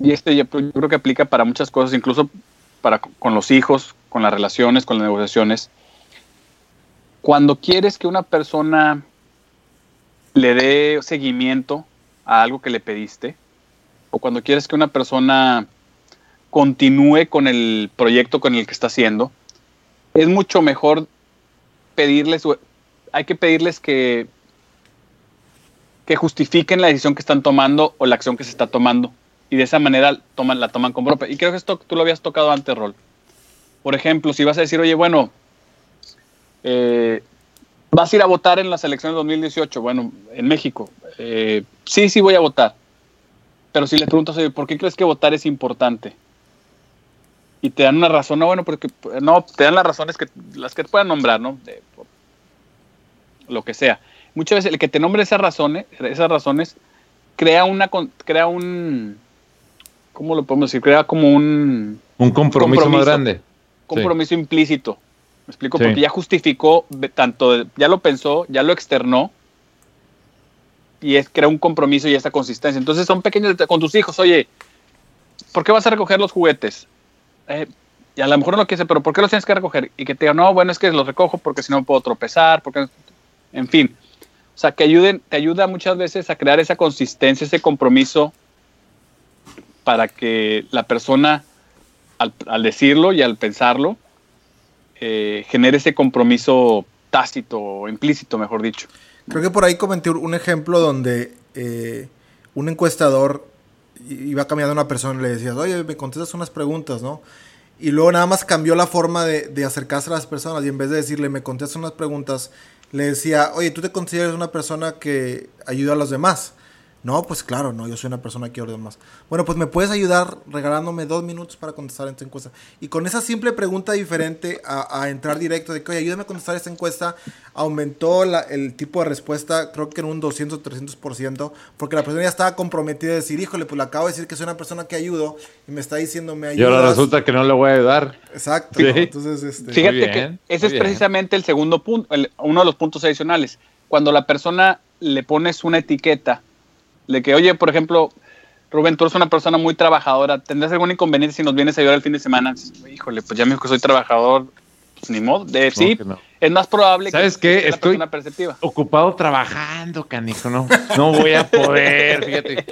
Y 0.01 0.13
este 0.13 0.35
yo 0.35 0.49
creo 0.49 0.89
que 0.89 0.97
aplica 0.97 1.25
para 1.27 1.45
muchas 1.45 1.71
cosas, 1.71 1.95
incluso 1.95 2.29
para 2.81 2.99
con 2.99 3.35
los 3.35 3.51
hijos, 3.51 3.95
con 4.09 4.23
las 4.23 4.33
relaciones, 4.33 4.85
con 4.85 4.99
las 4.99 5.05
negociaciones 5.05 5.71
cuando 7.21 7.57
quieres 7.57 7.99
que 7.99 8.07
una 8.07 8.23
persona 8.23 9.03
le 10.35 10.55
dé 10.55 10.99
seguimiento 11.03 11.85
a 12.25 12.43
algo 12.43 12.61
que 12.61 12.71
le 12.71 12.81
pediste, 12.81 13.37
o 14.11 14.19
cuando 14.19 14.43
quieres 14.43 14.67
que 14.67 14.75
una 14.75 14.89
persona 14.89 15.67
continúe 16.51 17.29
con 17.29 17.47
el 17.47 17.91
proyecto 17.95 18.41
con 18.41 18.55
el 18.55 18.67
que 18.67 18.73
está 18.73 18.87
haciendo, 18.87 19.31
es 20.15 20.29
mucho 20.29 20.63
mejor 20.63 21.07
pedirles, 21.95 22.45
hay 23.13 23.25
que 23.25 23.35
pedirles 23.35 23.81
que, 23.81 24.27
que 26.11 26.17
justifiquen 26.17 26.81
la 26.81 26.89
decisión 26.89 27.15
que 27.15 27.21
están 27.21 27.41
tomando 27.41 27.95
o 27.99 28.05
la 28.05 28.17
acción 28.17 28.37
que 28.37 28.43
se 28.43 28.51
está 28.51 28.67
tomando. 28.67 29.13
Y 29.49 29.55
de 29.55 29.63
esa 29.63 29.79
manera 29.79 30.19
toman, 30.35 30.59
la 30.59 30.67
toman 30.67 30.93
como 30.93 31.07
propia. 31.07 31.29
Y 31.29 31.37
creo 31.37 31.53
que 31.53 31.57
esto 31.57 31.77
tú 31.77 31.95
lo 31.95 32.03
habías 32.03 32.21
tocado 32.21 32.51
antes, 32.51 32.77
Rol. 32.77 32.97
Por 33.85 33.95
ejemplo, 33.95 34.33
si 34.33 34.43
vas 34.43 34.59
a 34.59 34.63
decir, 34.63 34.81
oye, 34.81 34.95
bueno, 34.95 35.31
eh, 36.65 37.23
¿Vas 37.93 38.13
a 38.13 38.17
ir 38.17 38.23
a 38.23 38.27
votar 38.27 38.59
en 38.59 38.71
las 38.71 38.83
elecciones 38.83 39.15
2018? 39.15 39.81
Bueno, 39.81 40.11
en 40.33 40.49
México. 40.49 40.91
Eh, 41.17 41.63
sí, 41.85 42.09
sí 42.09 42.21
voy 42.21 42.35
a 42.35 42.41
votar. 42.41 42.75
Pero 43.71 43.87
si 43.87 43.97
le 43.97 44.07
preguntas, 44.07 44.37
¿por 44.53 44.67
qué 44.67 44.77
crees 44.77 44.97
que 44.97 45.05
votar 45.05 45.33
es 45.33 45.47
importante? 45.47 46.17
Y 47.63 47.71
te 47.71 47.85
dan 47.85 47.99
una 47.99 48.09
razón, 48.09 48.41
no, 48.41 48.47
bueno, 48.47 48.65
porque 48.65 48.89
no, 49.23 49.45
te 49.45 49.63
dan 49.63 49.77
las 49.77 49.87
razones 49.87 50.17
que 50.17 50.27
las 50.57 50.75
que 50.75 50.83
te 50.83 50.89
puedan 50.89 51.07
nombrar, 51.07 51.41
¿no? 51.41 51.57
lo 53.47 53.63
que 53.63 53.75
sea. 53.75 54.01
Muchas 54.35 54.59
veces 54.59 54.73
el 54.73 54.79
que 54.79 54.89
te 54.89 55.01
nombre 55.01 55.23
esas 55.23 55.41
razones, 55.41 55.87
esas 55.99 56.29
razones, 56.29 56.77
crea 57.37 57.65
una 57.65 57.91
crea 58.25 58.47
un 58.47 59.19
¿cómo 60.13 60.35
lo 60.35 60.43
podemos 60.45 60.71
decir? 60.71 60.81
Crea 60.81 61.05
como 61.05 61.29
un 61.29 62.01
un 62.19 62.31
compromiso, 62.31 62.89
más 62.91 63.05
grande. 63.05 63.41
Compromiso 63.87 64.35
implícito. 64.35 64.99
¿Me 65.47 65.53
explico? 65.53 65.79
Porque 65.79 66.01
ya 66.01 66.09
justificó, 66.09 66.87
tanto, 67.15 67.65
ya 67.77 67.89
lo 67.89 67.99
pensó, 67.99 68.47
ya 68.49 68.63
lo 68.63 68.73
externó 68.73 69.33
y 71.01 71.17
es, 71.17 71.29
crea 71.29 71.49
un 71.49 71.59
compromiso 71.59 72.09
y 72.09 72.15
esta 72.15 72.31
consistencia. 72.31 72.79
Entonces 72.79 73.07
son 73.07 73.23
pequeños 73.23 73.57
con 73.67 73.81
tus 73.81 73.95
hijos, 73.95 74.19
oye, 74.19 74.47
¿por 75.53 75.65
qué 75.65 75.73
vas 75.73 75.87
a 75.87 75.91
recoger 75.91 76.21
los 76.21 76.33
juguetes? 76.33 76.87
Eh, 77.49 77.67
y 78.17 78.21
a 78.21 78.27
lo 78.27 78.37
mejor 78.37 78.55
no 78.55 78.59
lo 78.59 78.67
quieres, 78.67 78.87
pero 78.87 79.01
¿por 79.01 79.15
qué 79.15 79.23
los 79.23 79.31
tienes 79.31 79.47
que 79.47 79.55
recoger? 79.55 79.91
Y 79.97 80.05
que 80.05 80.15
te 80.15 80.27
digan, 80.27 80.37
no, 80.37 80.53
bueno, 80.53 80.73
es 80.73 80.79
que 80.79 80.91
los 80.91 81.07
recojo 81.07 81.39
porque 81.39 81.63
si 81.63 81.73
no 81.73 81.83
puedo 81.83 82.01
tropezar, 82.01 82.63
porque, 82.63 82.87
en 83.53 83.69
fin. 83.69 83.97
Sea, 84.61 84.73
que 84.73 84.85
ayuden, 84.85 85.23
te 85.27 85.39
ayuda 85.39 85.67
muchas 85.67 85.97
veces 85.97 86.29
a 86.29 86.37
crear 86.37 86.61
esa 86.61 86.77
consistencia, 86.77 87.47
ese 87.47 87.63
compromiso 87.63 88.35
para 89.85 90.07
que 90.07 90.67
la 90.71 90.83
persona, 90.83 91.45
al, 92.19 92.63
decirlo 92.63 93.15
y 93.15 93.23
al 93.23 93.39
pensarlo, 93.39 93.97
eh, 95.01 95.47
genere 95.49 95.79
ese 95.79 95.95
compromiso 95.95 96.85
tácito 97.09 97.59
o 97.59 97.89
implícito, 97.89 98.37
mejor 98.37 98.61
dicho. 98.61 98.87
Creo 99.31 99.41
que 99.41 99.49
por 99.49 99.65
ahí 99.65 99.77
comenté 99.77 100.11
un 100.11 100.35
ejemplo 100.35 100.79
donde 100.79 101.33
eh, 101.55 102.11
un 102.55 102.69
encuestador 102.69 103.49
iba 104.11 104.47
cambiando 104.47 104.73
a 104.73 104.75
una 104.75 104.89
persona 104.89 105.19
y 105.21 105.23
le 105.23 105.31
decía, 105.31 105.55
oye, 105.55 105.85
me 105.85 105.97
contestas 105.97 106.35
unas 106.35 106.51
preguntas, 106.51 107.01
¿no? 107.01 107.23
Y 107.79 107.93
luego 107.93 108.13
nada 108.13 108.27
más 108.27 108.45
cambió 108.45 108.75
la 108.75 108.87
forma 108.87 109.25
de, 109.25 109.49
de, 109.49 109.65
acercarse 109.65 110.11
a 110.11 110.13
las 110.13 110.27
personas 110.27 110.63
y 110.67 110.69
en 110.69 110.77
vez 110.77 110.91
de 110.91 110.97
decirle, 110.97 111.31
me 111.31 111.43
contestas 111.43 111.77
unas 111.77 111.93
preguntas, 111.93 112.51
le 112.93 113.05
decía, 113.05 113.53
oye, 113.55 113.71
¿tú 113.71 113.81
te 113.81 113.93
consideras 113.93 114.35
una 114.35 114.51
persona 114.51 114.99
que 114.99 115.49
ayuda 115.67 115.93
a 115.93 115.97
los 115.97 116.11
demás? 116.11 116.55
No, 117.03 117.23
pues 117.23 117.43
claro, 117.43 117.73
no, 117.73 117.89
yo 117.89 117.97
soy 117.97 118.09
una 118.09 118.21
persona 118.21 118.53
que 118.53 118.61
orden 118.61 118.81
más. 118.81 118.99
Bueno, 119.31 119.47
pues 119.47 119.57
me 119.57 119.67
puedes 119.67 119.91
ayudar 119.91 120.37
regalándome 120.47 121.07
dos 121.07 121.23
minutos 121.23 121.57
para 121.57 121.73
contestar 121.73 122.09
esta 122.09 122.25
encuesta. 122.25 122.51
Y 122.79 122.89
con 122.89 123.07
esa 123.07 123.23
simple 123.23 123.53
pregunta 123.53 123.93
diferente 123.93 124.61
a, 124.65 125.09
entrar 125.09 125.39
directo 125.39 125.73
de 125.73 125.83
que, 125.83 125.93
oye, 125.93 126.01
ayúdame 126.01 126.23
a 126.23 126.27
contestar 126.27 126.57
esta 126.57 126.69
encuesta, 126.69 127.17
aumentó 127.55 128.25
el 128.25 128.75
tipo 128.75 129.03
de 129.03 129.09
respuesta, 129.09 129.73
creo 129.73 129.89
que 129.89 130.03
en 130.03 130.09
un 130.09 130.21
200, 130.21 130.63
300%, 130.63 131.53
porque 131.79 131.97
la 131.97 132.03
persona 132.03 132.23
ya 132.23 132.29
estaba 132.29 132.55
comprometida 132.55 133.13
a 133.13 133.17
decir, 133.17 133.41
híjole, 133.41 133.65
pues 133.65 133.79
le 133.79 133.85
acabo 133.85 134.07
de 134.07 134.13
decir 134.13 134.27
que 134.27 134.37
soy 134.37 134.45
una 134.45 134.59
persona 134.59 134.85
que 134.85 134.97
ayudo 134.97 135.37
y 135.67 135.73
me 135.73 135.81
está 135.81 135.97
diciendo, 135.97 136.37
me 136.37 136.49
ayudas. 136.49 136.71
Y 136.71 136.75
ahora 136.75 136.89
resulta 136.89 137.25
que 137.25 137.33
no 137.33 137.45
le 137.45 137.53
voy 137.55 137.71
a 137.71 137.75
ayudar. 137.75 138.19
Exacto. 138.33 138.79
Entonces, 138.79 139.43
este... 139.43 139.73
Fíjate 139.73 140.11
que 140.11 140.39
ese 140.49 140.67
es 140.67 140.75
precisamente 140.75 141.35
el 141.35 141.45
segundo 141.45 141.83
punto, 141.83 142.15
uno 142.39 142.61
de 142.61 142.67
los 142.67 142.75
puntos 142.75 143.05
adicionales. 143.05 143.59
Cuando 143.89 144.13
la 144.13 144.27
persona 144.27 144.81
le 145.01 145.23
pones 145.23 145.65
una 145.65 145.79
etiqueta, 145.79 146.43
de 147.11 147.23
que, 147.23 147.35
oye, 147.35 147.55
por 147.55 147.69
ejemplo, 147.69 148.11
Rubén, 148.71 148.97
tú 148.97 149.05
eres 149.05 149.15
una 149.15 149.29
persona 149.29 149.59
muy 149.59 149.75
trabajadora, 149.75 150.39
¿tendrás 150.39 150.73
algún 150.73 150.93
inconveniente 150.93 151.35
si 151.35 151.43
nos 151.43 151.55
vienes 151.55 151.77
a 151.77 151.81
ayudar 151.81 151.97
el 151.97 152.03
fin 152.03 152.13
de 152.13 152.21
semana? 152.21 152.55
Híjole, 152.91 153.23
pues 153.23 153.37
ya 153.37 153.45
me 153.45 153.53
dijo 153.53 153.63
que 153.63 153.69
soy 153.69 153.81
trabajador, 153.81 154.47
pues 154.99 155.11
ni 155.11 155.21
modo. 155.21 155.45
De, 155.45 155.71
sí, 155.71 155.99
es 156.41 156.51
más 156.51 156.67
probable 156.67 157.11
¿Sabes 157.11 157.37
que 157.37 157.63
qué? 157.63 157.69
Estoy 157.69 157.99
ocupado 158.61 159.15
trabajando, 159.15 160.07
canijo, 160.07 160.51
no, 160.51 160.69
no 160.97 161.13
voy 161.13 161.35
a 161.35 161.51
poder, 161.51 162.25
fíjate. 162.25 162.67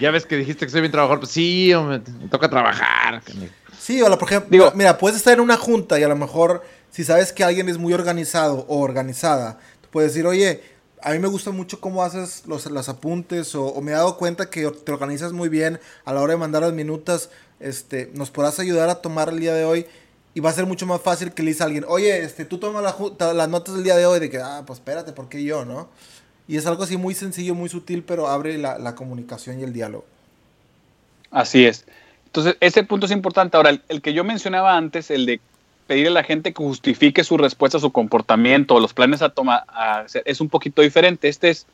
Ya 0.00 0.10
ves 0.10 0.24
que 0.24 0.36
dijiste 0.36 0.64
que 0.64 0.72
soy 0.72 0.80
bien 0.80 0.92
trabajador, 0.92 1.20
pues 1.20 1.32
sí, 1.32 1.72
me 1.86 2.00
toca 2.28 2.48
trabajar, 2.48 3.22
canijo. 3.22 3.52
Sí, 3.78 4.00
o 4.00 4.18
por 4.18 4.28
ejemplo, 4.28 4.48
Digo, 4.50 4.72
mira, 4.74 4.96
puedes 4.96 5.16
estar 5.16 5.34
en 5.34 5.40
una 5.40 5.56
junta 5.56 5.98
y 5.98 6.04
a 6.04 6.08
lo 6.08 6.16
mejor, 6.16 6.64
si 6.90 7.04
sabes 7.04 7.32
que 7.32 7.42
alguien 7.42 7.68
es 7.68 7.78
muy 7.78 7.92
organizado 7.92 8.64
o 8.68 8.78
organizada, 8.78 9.58
puedes 9.90 10.12
decir, 10.12 10.26
oye, 10.26 10.62
a 11.02 11.12
mí 11.12 11.18
me 11.18 11.28
gusta 11.28 11.50
mucho 11.50 11.80
cómo 11.80 12.02
haces 12.02 12.44
los, 12.46 12.88
apuntes 12.88 13.54
o, 13.54 13.80
me 13.80 13.92
he 13.92 13.94
dado 13.94 14.16
cuenta 14.16 14.50
que 14.50 14.70
te 14.70 14.92
organizas 14.92 15.32
muy 15.32 15.48
bien 15.48 15.80
a 16.04 16.12
la 16.12 16.20
hora 16.20 16.34
de 16.34 16.38
mandar 16.38 16.62
las 16.62 16.72
minutas. 16.72 17.30
Este, 17.60 18.10
nos 18.14 18.30
podrás 18.30 18.58
ayudar 18.58 18.88
a 18.88 18.96
tomar 18.96 19.28
el 19.28 19.40
día 19.40 19.54
de 19.54 19.64
hoy 19.64 19.86
y 20.34 20.40
va 20.40 20.50
a 20.50 20.52
ser 20.52 20.66
mucho 20.66 20.86
más 20.86 21.00
fácil 21.00 21.32
que 21.32 21.42
le 21.42 21.52
diga 21.52 21.64
a 21.64 21.66
alguien, 21.66 21.84
oye, 21.86 22.22
este, 22.22 22.44
tú 22.44 22.58
tomas 22.58 22.82
las 23.18 23.48
notas 23.48 23.74
del 23.74 23.84
día 23.84 23.96
de 23.96 24.06
hoy 24.06 24.20
de 24.20 24.30
que, 24.30 24.38
ah, 24.38 24.62
pues 24.66 24.78
espérate, 24.78 25.12
¿por 25.12 25.28
qué 25.28 25.44
yo, 25.44 25.64
no? 25.64 25.88
Y 26.48 26.56
es 26.56 26.66
algo 26.66 26.82
así 26.82 26.96
muy 26.96 27.14
sencillo, 27.14 27.54
muy 27.54 27.68
sutil, 27.68 28.02
pero 28.02 28.28
abre 28.28 28.58
la, 28.58 28.78
la 28.78 28.94
comunicación 28.94 29.60
y 29.60 29.62
el 29.62 29.72
diálogo. 29.72 30.04
Así 31.30 31.64
es. 31.64 31.86
Entonces, 32.26 32.56
ese 32.60 32.82
punto 32.82 33.06
es 33.06 33.12
importante. 33.12 33.56
Ahora, 33.56 33.78
el, 33.88 34.00
que 34.00 34.14
yo 34.14 34.24
mencionaba 34.24 34.76
antes, 34.76 35.10
el 35.10 35.26
de 35.26 35.40
pedirle 35.92 36.08
a 36.08 36.22
la 36.22 36.24
gente 36.24 36.54
que 36.54 36.62
justifique 36.62 37.22
su 37.22 37.36
respuesta, 37.36 37.78
su 37.78 37.92
comportamiento, 37.92 38.80
los 38.80 38.94
planes 38.94 39.20
a 39.20 39.28
tomar, 39.28 39.64
es 40.24 40.40
un 40.40 40.48
poquito 40.48 40.80
diferente. 40.80 41.28
Este 41.28 41.50
es, 41.50 41.66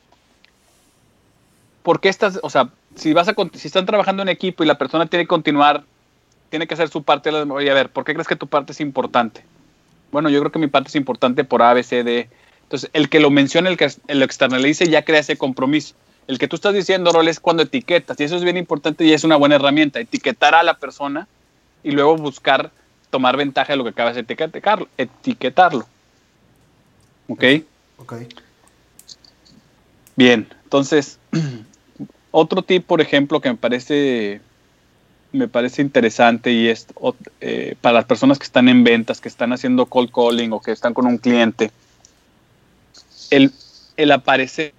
¿por 1.85 2.01
qué 2.01 2.09
estás, 2.09 2.41
o 2.43 2.51
sea, 2.51 2.69
si 2.97 3.13
vas 3.13 3.29
a, 3.29 3.37
si 3.55 3.69
están 3.69 3.87
trabajando 3.87 4.25
en 4.25 4.29
equipo 4.29 4.65
y 4.65 4.67
la 4.67 4.77
persona 4.77 5.07
tiene 5.07 5.23
que 5.23 5.29
continuar, 5.29 5.85
tiene 6.51 6.67
que 6.67 6.75
hacer 6.75 6.89
su 6.89 7.05
parte, 7.05 7.31
oye, 7.31 7.71
a 7.71 7.75
ver, 7.75 7.91
¿por 7.91 8.05
qué 8.05 8.13
crees 8.13 8.27
que 8.27 8.35
tu 8.35 8.49
parte 8.49 8.73
es 8.73 8.81
importante? 8.81 9.45
Bueno, 10.11 10.31
yo 10.31 10.41
creo 10.41 10.51
que 10.51 10.59
mi 10.59 10.67
parte 10.67 10.89
es 10.89 10.97
importante 10.97 11.45
por 11.45 11.63
A, 11.63 11.73
B, 11.73 11.85
C, 11.85 12.03
D. 12.03 12.29
Entonces, 12.65 12.91
el 12.95 13.09
que 13.09 13.21
lo 13.21 13.31
mencione, 13.31 13.71
el 13.71 13.77
que 13.77 13.89
lo 14.09 14.25
externalice, 14.25 14.89
ya 14.89 15.05
crea 15.05 15.21
ese 15.21 15.37
compromiso. 15.37 15.95
El 16.27 16.41
que 16.41 16.49
tú 16.49 16.57
estás 16.57 16.75
diciendo, 16.75 17.13
Rol, 17.13 17.29
es 17.29 17.39
cuando 17.39 17.63
etiquetas, 17.63 18.19
y 18.19 18.25
eso 18.25 18.35
es 18.35 18.43
bien 18.43 18.57
importante 18.57 19.05
y 19.05 19.13
es 19.13 19.23
una 19.23 19.37
buena 19.37 19.55
herramienta, 19.55 20.01
etiquetar 20.01 20.57
a 20.57 20.65
la 20.65 20.75
persona 20.75 21.29
y 21.85 21.93
luego 21.93 22.17
buscar 22.17 22.73
tomar 23.11 23.37
ventaja 23.37 23.73
de 23.73 23.77
lo 23.77 23.85
que 23.85 23.91
acabas 23.91 24.15
de 24.15 24.23
etiquetarlo. 24.23 24.89
etiquetarlo. 24.97 25.87
¿Ok? 27.29 27.45
Ok. 27.99 28.15
Bien, 30.17 30.49
entonces, 30.65 31.19
otro 32.31 32.63
tip, 32.63 32.85
por 32.85 33.01
ejemplo, 33.01 33.41
que 33.41 33.51
me 33.51 33.57
parece, 33.57 34.41
me 35.33 35.49
parece 35.49 35.83
interesante 35.83 36.53
y 36.53 36.69
es 36.69 36.87
eh, 37.41 37.77
para 37.81 37.95
las 37.95 38.05
personas 38.05 38.39
que 38.39 38.45
están 38.45 38.69
en 38.69 38.85
ventas, 38.85 39.21
que 39.21 39.29
están 39.29 39.53
haciendo 39.53 39.87
cold 39.87 40.11
calling 40.11 40.53
o 40.53 40.61
que 40.61 40.73
están 40.73 40.95
con 40.95 41.07
un 41.07 41.19
cliente, 41.19 41.71
el, 43.31 43.53
el 43.97 44.13
aparecer 44.13 44.73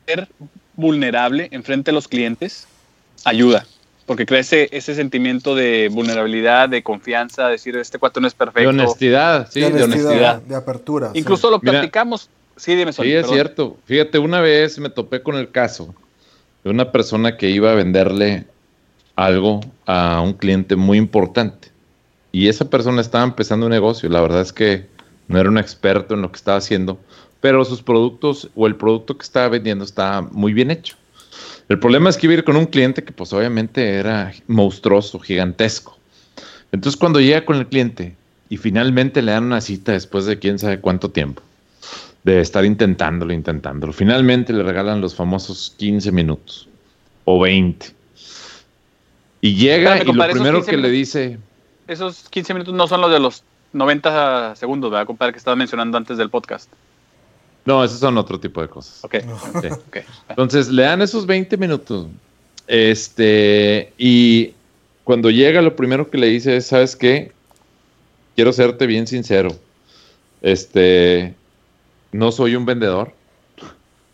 vulnerable 0.75 1.49
enfrente 1.51 1.91
de 1.91 1.95
los 1.95 2.07
clientes 2.07 2.67
ayuda 3.25 3.65
porque 4.09 4.25
crea 4.25 4.39
ese, 4.39 4.95
sentimiento 4.95 5.53
de 5.53 5.87
vulnerabilidad, 5.91 6.67
de 6.67 6.81
confianza, 6.81 7.47
decir, 7.47 7.77
este 7.77 7.99
cuate 7.99 8.19
no 8.19 8.25
es 8.25 8.33
perfecto. 8.33 8.61
De 8.61 8.65
honestidad, 8.65 9.47
sí, 9.51 9.59
de, 9.59 9.83
honestidad. 9.83 10.41
De 10.41 10.55
apertura. 10.55 11.11
Incluso 11.13 11.51
lo 11.51 11.59
platicamos. 11.59 12.27
sí, 12.55 12.73
dime, 12.73 12.91
Sí, 12.91 13.13
es 13.13 13.27
cierto. 13.27 13.77
Fíjate, 13.85 14.17
una 14.17 14.41
vez 14.41 14.79
me 14.79 14.89
topé 14.89 15.21
con 15.21 15.35
el 15.35 15.51
caso 15.51 15.93
de 16.63 16.71
una 16.71 16.91
persona 16.91 17.37
que 17.37 17.51
iba 17.51 17.71
a 17.71 17.75
venderle 17.75 18.47
algo 19.15 19.59
a 19.85 20.21
un 20.21 20.33
cliente 20.33 20.75
muy 20.75 20.97
importante. 20.97 21.67
Y 22.31 22.47
esa 22.47 22.67
persona 22.67 23.01
estaba 23.01 23.23
empezando 23.23 23.67
un 23.67 23.71
negocio. 23.71 24.09
La 24.09 24.21
verdad 24.21 24.41
es 24.41 24.51
que 24.51 24.87
no 25.27 25.39
era 25.39 25.49
un 25.49 25.59
experto 25.59 26.15
en 26.15 26.23
lo 26.23 26.31
que 26.31 26.37
estaba 26.37 26.57
haciendo, 26.57 26.97
pero 27.41 27.63
sus 27.63 27.83
productos 27.83 28.49
o 28.55 28.65
el 28.65 28.75
producto 28.75 29.19
que 29.19 29.23
estaba 29.23 29.49
vendiendo 29.49 29.85
estaba 29.85 30.23
muy 30.23 30.51
bien 30.51 30.71
hecho. 30.71 30.95
El 31.69 31.77
problema 31.77 32.09
es 32.09 32.17
que 32.17 32.25
iba 32.25 32.33
a 32.33 32.37
ir 32.37 32.43
con 32.43 32.55
un 32.55 32.65
cliente 32.65 33.03
que 33.03 33.11
pues 33.13 33.31
obviamente 33.31 33.95
era 33.95 34.33
monstruoso, 34.47 35.19
gigantesco. 35.19 35.97
Entonces 36.71 36.99
cuando 36.99 37.19
llega 37.19 37.45
con 37.45 37.57
el 37.57 37.67
cliente 37.67 38.15
y 38.49 38.57
finalmente 38.57 39.21
le 39.21 39.31
dan 39.31 39.43
una 39.43 39.61
cita 39.61 39.91
después 39.91 40.25
de 40.25 40.39
quién 40.39 40.57
sabe 40.57 40.79
cuánto 40.79 41.11
tiempo, 41.11 41.43
de 42.23 42.41
estar 42.41 42.65
intentándolo, 42.65 43.33
intentándolo, 43.33 43.93
finalmente 43.93 44.51
le 44.51 44.63
regalan 44.63 44.99
los 44.99 45.13
famosos 45.13 45.75
15 45.77 46.11
minutos 46.11 46.67
o 47.25 47.39
20. 47.39 47.85
Y 49.41 49.55
llega 49.55 50.01
y 50.01 50.05
lo 50.05 50.27
primero 50.27 50.65
que 50.65 50.75
le 50.75 50.89
dice... 50.89 51.37
Esos 51.87 52.29
15 52.29 52.53
minutos 52.53 52.73
no 52.73 52.87
son 52.87 53.01
los 53.01 53.11
de 53.11 53.19
los 53.19 53.43
90 53.73 54.55
segundos, 54.55 54.89
¿verdad, 54.89 55.05
compadre? 55.05 55.33
Que 55.33 55.39
estaba 55.39 55.55
mencionando 55.55 55.97
antes 55.97 56.17
del 56.17 56.31
podcast. 56.31 56.69
No, 57.65 57.83
esos 57.83 57.99
son 57.99 58.17
otro 58.17 58.39
tipo 58.39 58.61
de 58.61 58.67
cosas. 58.67 59.03
Okay. 59.03 59.21
Entonces 60.29 60.69
le 60.69 60.83
dan 60.83 61.01
esos 61.01 61.25
20 61.25 61.57
minutos. 61.57 62.07
Este, 62.67 63.93
y 63.97 64.53
cuando 65.03 65.29
llega, 65.29 65.61
lo 65.61 65.75
primero 65.75 66.09
que 66.09 66.17
le 66.17 66.27
dice 66.27 66.57
es: 66.57 66.67
¿Sabes 66.67 66.95
qué? 66.95 67.31
Quiero 68.35 68.53
serte 68.53 68.87
bien 68.87 69.07
sincero. 69.07 69.49
Este, 70.41 71.35
no 72.11 72.31
soy 72.31 72.55
un 72.55 72.65
vendedor, 72.65 73.13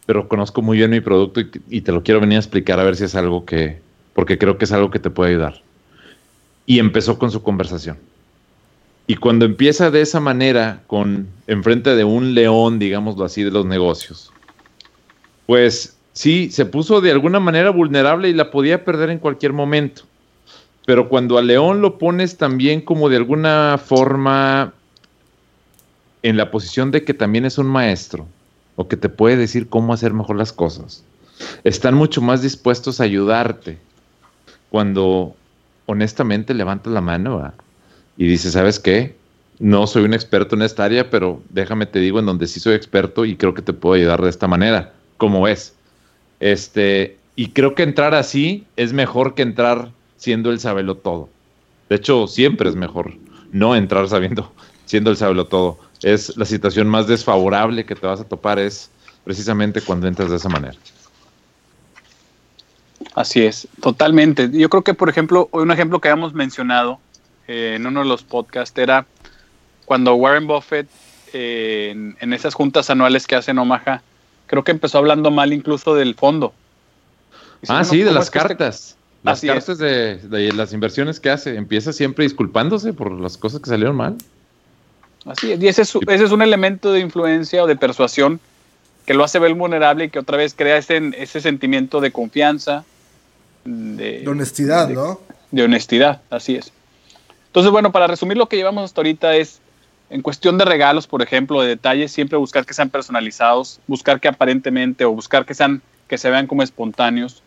pero 0.05 0.27
conozco 0.27 0.61
muy 0.61 0.77
bien 0.77 0.89
mi 0.89 1.01
producto 1.01 1.41
y, 1.41 1.51
y 1.69 1.81
te 1.81 1.91
lo 1.91 2.01
quiero 2.03 2.19
venir 2.19 2.37
a 2.37 2.39
explicar 2.39 2.79
a 2.79 2.83
ver 2.83 2.95
si 2.95 3.03
es 3.03 3.15
algo 3.15 3.45
que, 3.45 3.79
porque 4.13 4.37
creo 4.37 4.57
que 4.57 4.65
es 4.65 4.71
algo 4.71 4.89
que 4.89 4.99
te 4.99 5.09
puede 5.09 5.31
ayudar. 5.31 5.61
Y 6.65 6.79
empezó 6.79 7.19
con 7.19 7.29
su 7.29 7.43
conversación. 7.43 7.97
Y 9.07 9.15
cuando 9.15 9.45
empieza 9.45 9.91
de 9.91 10.01
esa 10.01 10.19
manera, 10.19 10.81
con 10.87 11.27
enfrente 11.47 11.95
de 11.95 12.03
un 12.03 12.33
león, 12.33 12.79
digámoslo 12.79 13.25
así, 13.25 13.43
de 13.43 13.51
los 13.51 13.65
negocios, 13.65 14.31
pues 15.45 15.95
sí, 16.13 16.49
se 16.49 16.65
puso 16.65 17.01
de 17.01 17.11
alguna 17.11 17.39
manera 17.39 17.69
vulnerable 17.69 18.29
y 18.29 18.33
la 18.33 18.49
podía 18.49 18.83
perder 18.83 19.11
en 19.11 19.19
cualquier 19.19 19.53
momento. 19.53 20.03
Pero 20.85 21.09
cuando 21.09 21.37
al 21.37 21.47
león 21.47 21.81
lo 21.81 21.97
pones 21.97 22.37
también 22.37 22.81
como 22.81 23.09
de 23.09 23.17
alguna 23.17 23.79
forma 23.83 24.73
en 26.23 26.37
la 26.37 26.49
posición 26.49 26.89
de 26.89 27.03
que 27.03 27.13
también 27.13 27.45
es 27.45 27.59
un 27.59 27.67
maestro 27.67 28.27
o 28.75 28.87
que 28.87 28.97
te 28.97 29.09
puede 29.09 29.37
decir 29.37 29.69
cómo 29.69 29.93
hacer 29.93 30.13
mejor 30.13 30.35
las 30.35 30.51
cosas, 30.51 31.03
están 31.63 31.93
mucho 31.93 32.21
más 32.21 32.41
dispuestos 32.41 32.99
a 32.99 33.03
ayudarte 33.03 33.77
cuando 34.69 35.35
honestamente 35.85 36.53
levantas 36.53 36.91
la 36.91 37.01
mano 37.01 37.53
y 38.17 38.27
dice, 38.27 38.51
¿sabes 38.51 38.79
qué? 38.79 39.15
No 39.59 39.87
soy 39.87 40.03
un 40.03 40.13
experto 40.13 40.55
en 40.55 40.61
esta 40.61 40.83
área, 40.83 41.09
pero 41.09 41.41
déjame 41.49 41.85
te 41.85 41.99
digo 41.99 42.19
en 42.19 42.25
donde 42.25 42.47
sí 42.47 42.59
soy 42.59 42.75
experto 42.75 43.25
y 43.25 43.35
creo 43.35 43.53
que 43.53 43.61
te 43.61 43.73
puedo 43.73 43.95
ayudar 43.95 44.21
de 44.21 44.29
esta 44.29 44.47
manera, 44.47 44.93
como 45.17 45.47
es. 45.47 45.73
Este, 46.39 47.17
y 47.35 47.49
creo 47.49 47.75
que 47.75 47.83
entrar 47.83 48.13
así 48.13 48.65
es 48.75 48.93
mejor 48.93 49.35
que 49.35 49.41
entrar 49.41 49.91
siendo 50.17 50.51
el 50.51 50.59
sabelo 50.59 50.95
todo. 50.95 51.29
De 51.89 51.95
hecho, 51.95 52.27
siempre 52.27 52.69
es 52.69 52.75
mejor 52.75 53.13
no 53.51 53.75
entrar 53.75 54.07
sabiendo, 54.09 54.51
siendo 54.85 55.11
el 55.11 55.17
sabelo 55.17 55.45
todo. 55.45 55.77
Es 56.01 56.35
la 56.37 56.45
situación 56.45 56.87
más 56.87 57.07
desfavorable 57.07 57.85
que 57.85 57.95
te 57.95 58.05
vas 58.05 58.19
a 58.19 58.25
topar 58.25 58.59
es 58.59 58.89
precisamente 59.23 59.81
cuando 59.81 60.07
entras 60.07 60.29
de 60.29 60.37
esa 60.37 60.49
manera. 60.49 60.75
Así 63.13 63.43
es, 63.43 63.67
totalmente. 63.81 64.49
Yo 64.51 64.69
creo 64.69 64.83
que, 64.83 64.93
por 64.93 65.09
ejemplo, 65.09 65.49
un 65.51 65.71
ejemplo 65.71 65.99
que 65.99 66.09
habíamos 66.09 66.33
mencionado 66.33 66.99
eh, 67.47 67.73
en 67.75 67.85
uno 67.85 68.01
de 68.01 68.07
los 68.07 68.23
podcasts 68.23 68.77
era 68.77 69.05
cuando 69.85 70.15
Warren 70.15 70.47
Buffett 70.47 70.87
eh, 71.33 71.91
en, 72.19 72.33
esas 72.33 72.53
juntas 72.53 72.89
anuales 72.89 73.27
que 73.27 73.35
hace 73.35 73.51
en 73.51 73.59
Omaha, 73.59 74.01
creo 74.47 74.63
que 74.63 74.71
empezó 74.71 74.97
hablando 74.97 75.31
mal 75.31 75.53
incluso 75.53 75.95
del 75.95 76.15
fondo. 76.15 76.53
ah, 77.67 77.83
sí, 77.83 78.01
de 78.03 78.11
las 78.11 78.29
cartas. 78.29 78.95
Las 79.23 79.41
cartas 79.41 79.79
de, 79.79 80.51
las 80.55 80.71
inversiones 80.71 81.19
que 81.19 81.31
hace. 81.31 81.55
Empieza 81.55 81.91
siempre 81.93 82.23
disculpándose 82.23 82.93
por 82.93 83.11
las 83.11 83.37
cosas 83.37 83.59
que 83.59 83.69
salieron 83.69 83.95
mal. 83.95 84.15
Así 85.25 85.51
es, 85.51 85.61
y 85.61 85.67
ese 85.67 85.81
es, 85.81 85.95
ese 86.07 86.23
es 86.23 86.31
un 86.31 86.43
elemento 86.43 86.91
de 86.91 86.99
influencia 86.99 87.63
o 87.63 87.67
de 87.67 87.75
persuasión 87.75 88.39
que 89.05 89.13
lo 89.13 89.23
hace 89.23 89.39
ver 89.39 89.53
vulnerable 89.55 90.05
y 90.05 90.09
que 90.09 90.19
otra 90.19 90.37
vez 90.37 90.53
crea 90.53 90.77
ese, 90.77 91.11
ese 91.17 91.41
sentimiento 91.41 91.99
de 91.99 92.11
confianza. 92.11 92.85
De, 93.63 94.23
honestidad, 94.27 94.89
¿no? 94.89 95.19
De 95.51 95.63
honestidad, 95.63 96.21
así 96.29 96.55
es. 96.55 96.71
Entonces, 97.55 97.71
bueno, 97.71 97.93
para 97.93 98.07
resumir 98.07 98.35
lo 98.35 98.49
que 98.49 98.57
llevamos 98.57 98.83
hasta 98.83 98.99
ahorita 98.99 99.37
es, 99.37 99.61
en 100.09 100.21
cuestión 100.21 100.57
de 100.57 100.65
regalos, 100.65 101.07
por 101.07 101.21
ejemplo, 101.21 101.61
de 101.61 101.69
detalles, 101.69 102.11
siempre 102.11 102.37
buscar 102.37 102.65
que 102.65 102.73
sean 102.73 102.89
personalizados, 102.89 103.79
buscar 103.87 104.19
que 104.19 104.27
aparentemente 104.27 105.05
o 105.05 105.13
buscar 105.13 105.45
que 105.45 105.53
sean 105.53 105.81
que 106.09 106.17
se 106.17 106.29
vean 106.29 106.47
como 106.47 106.63
espontáneos. 106.63 107.43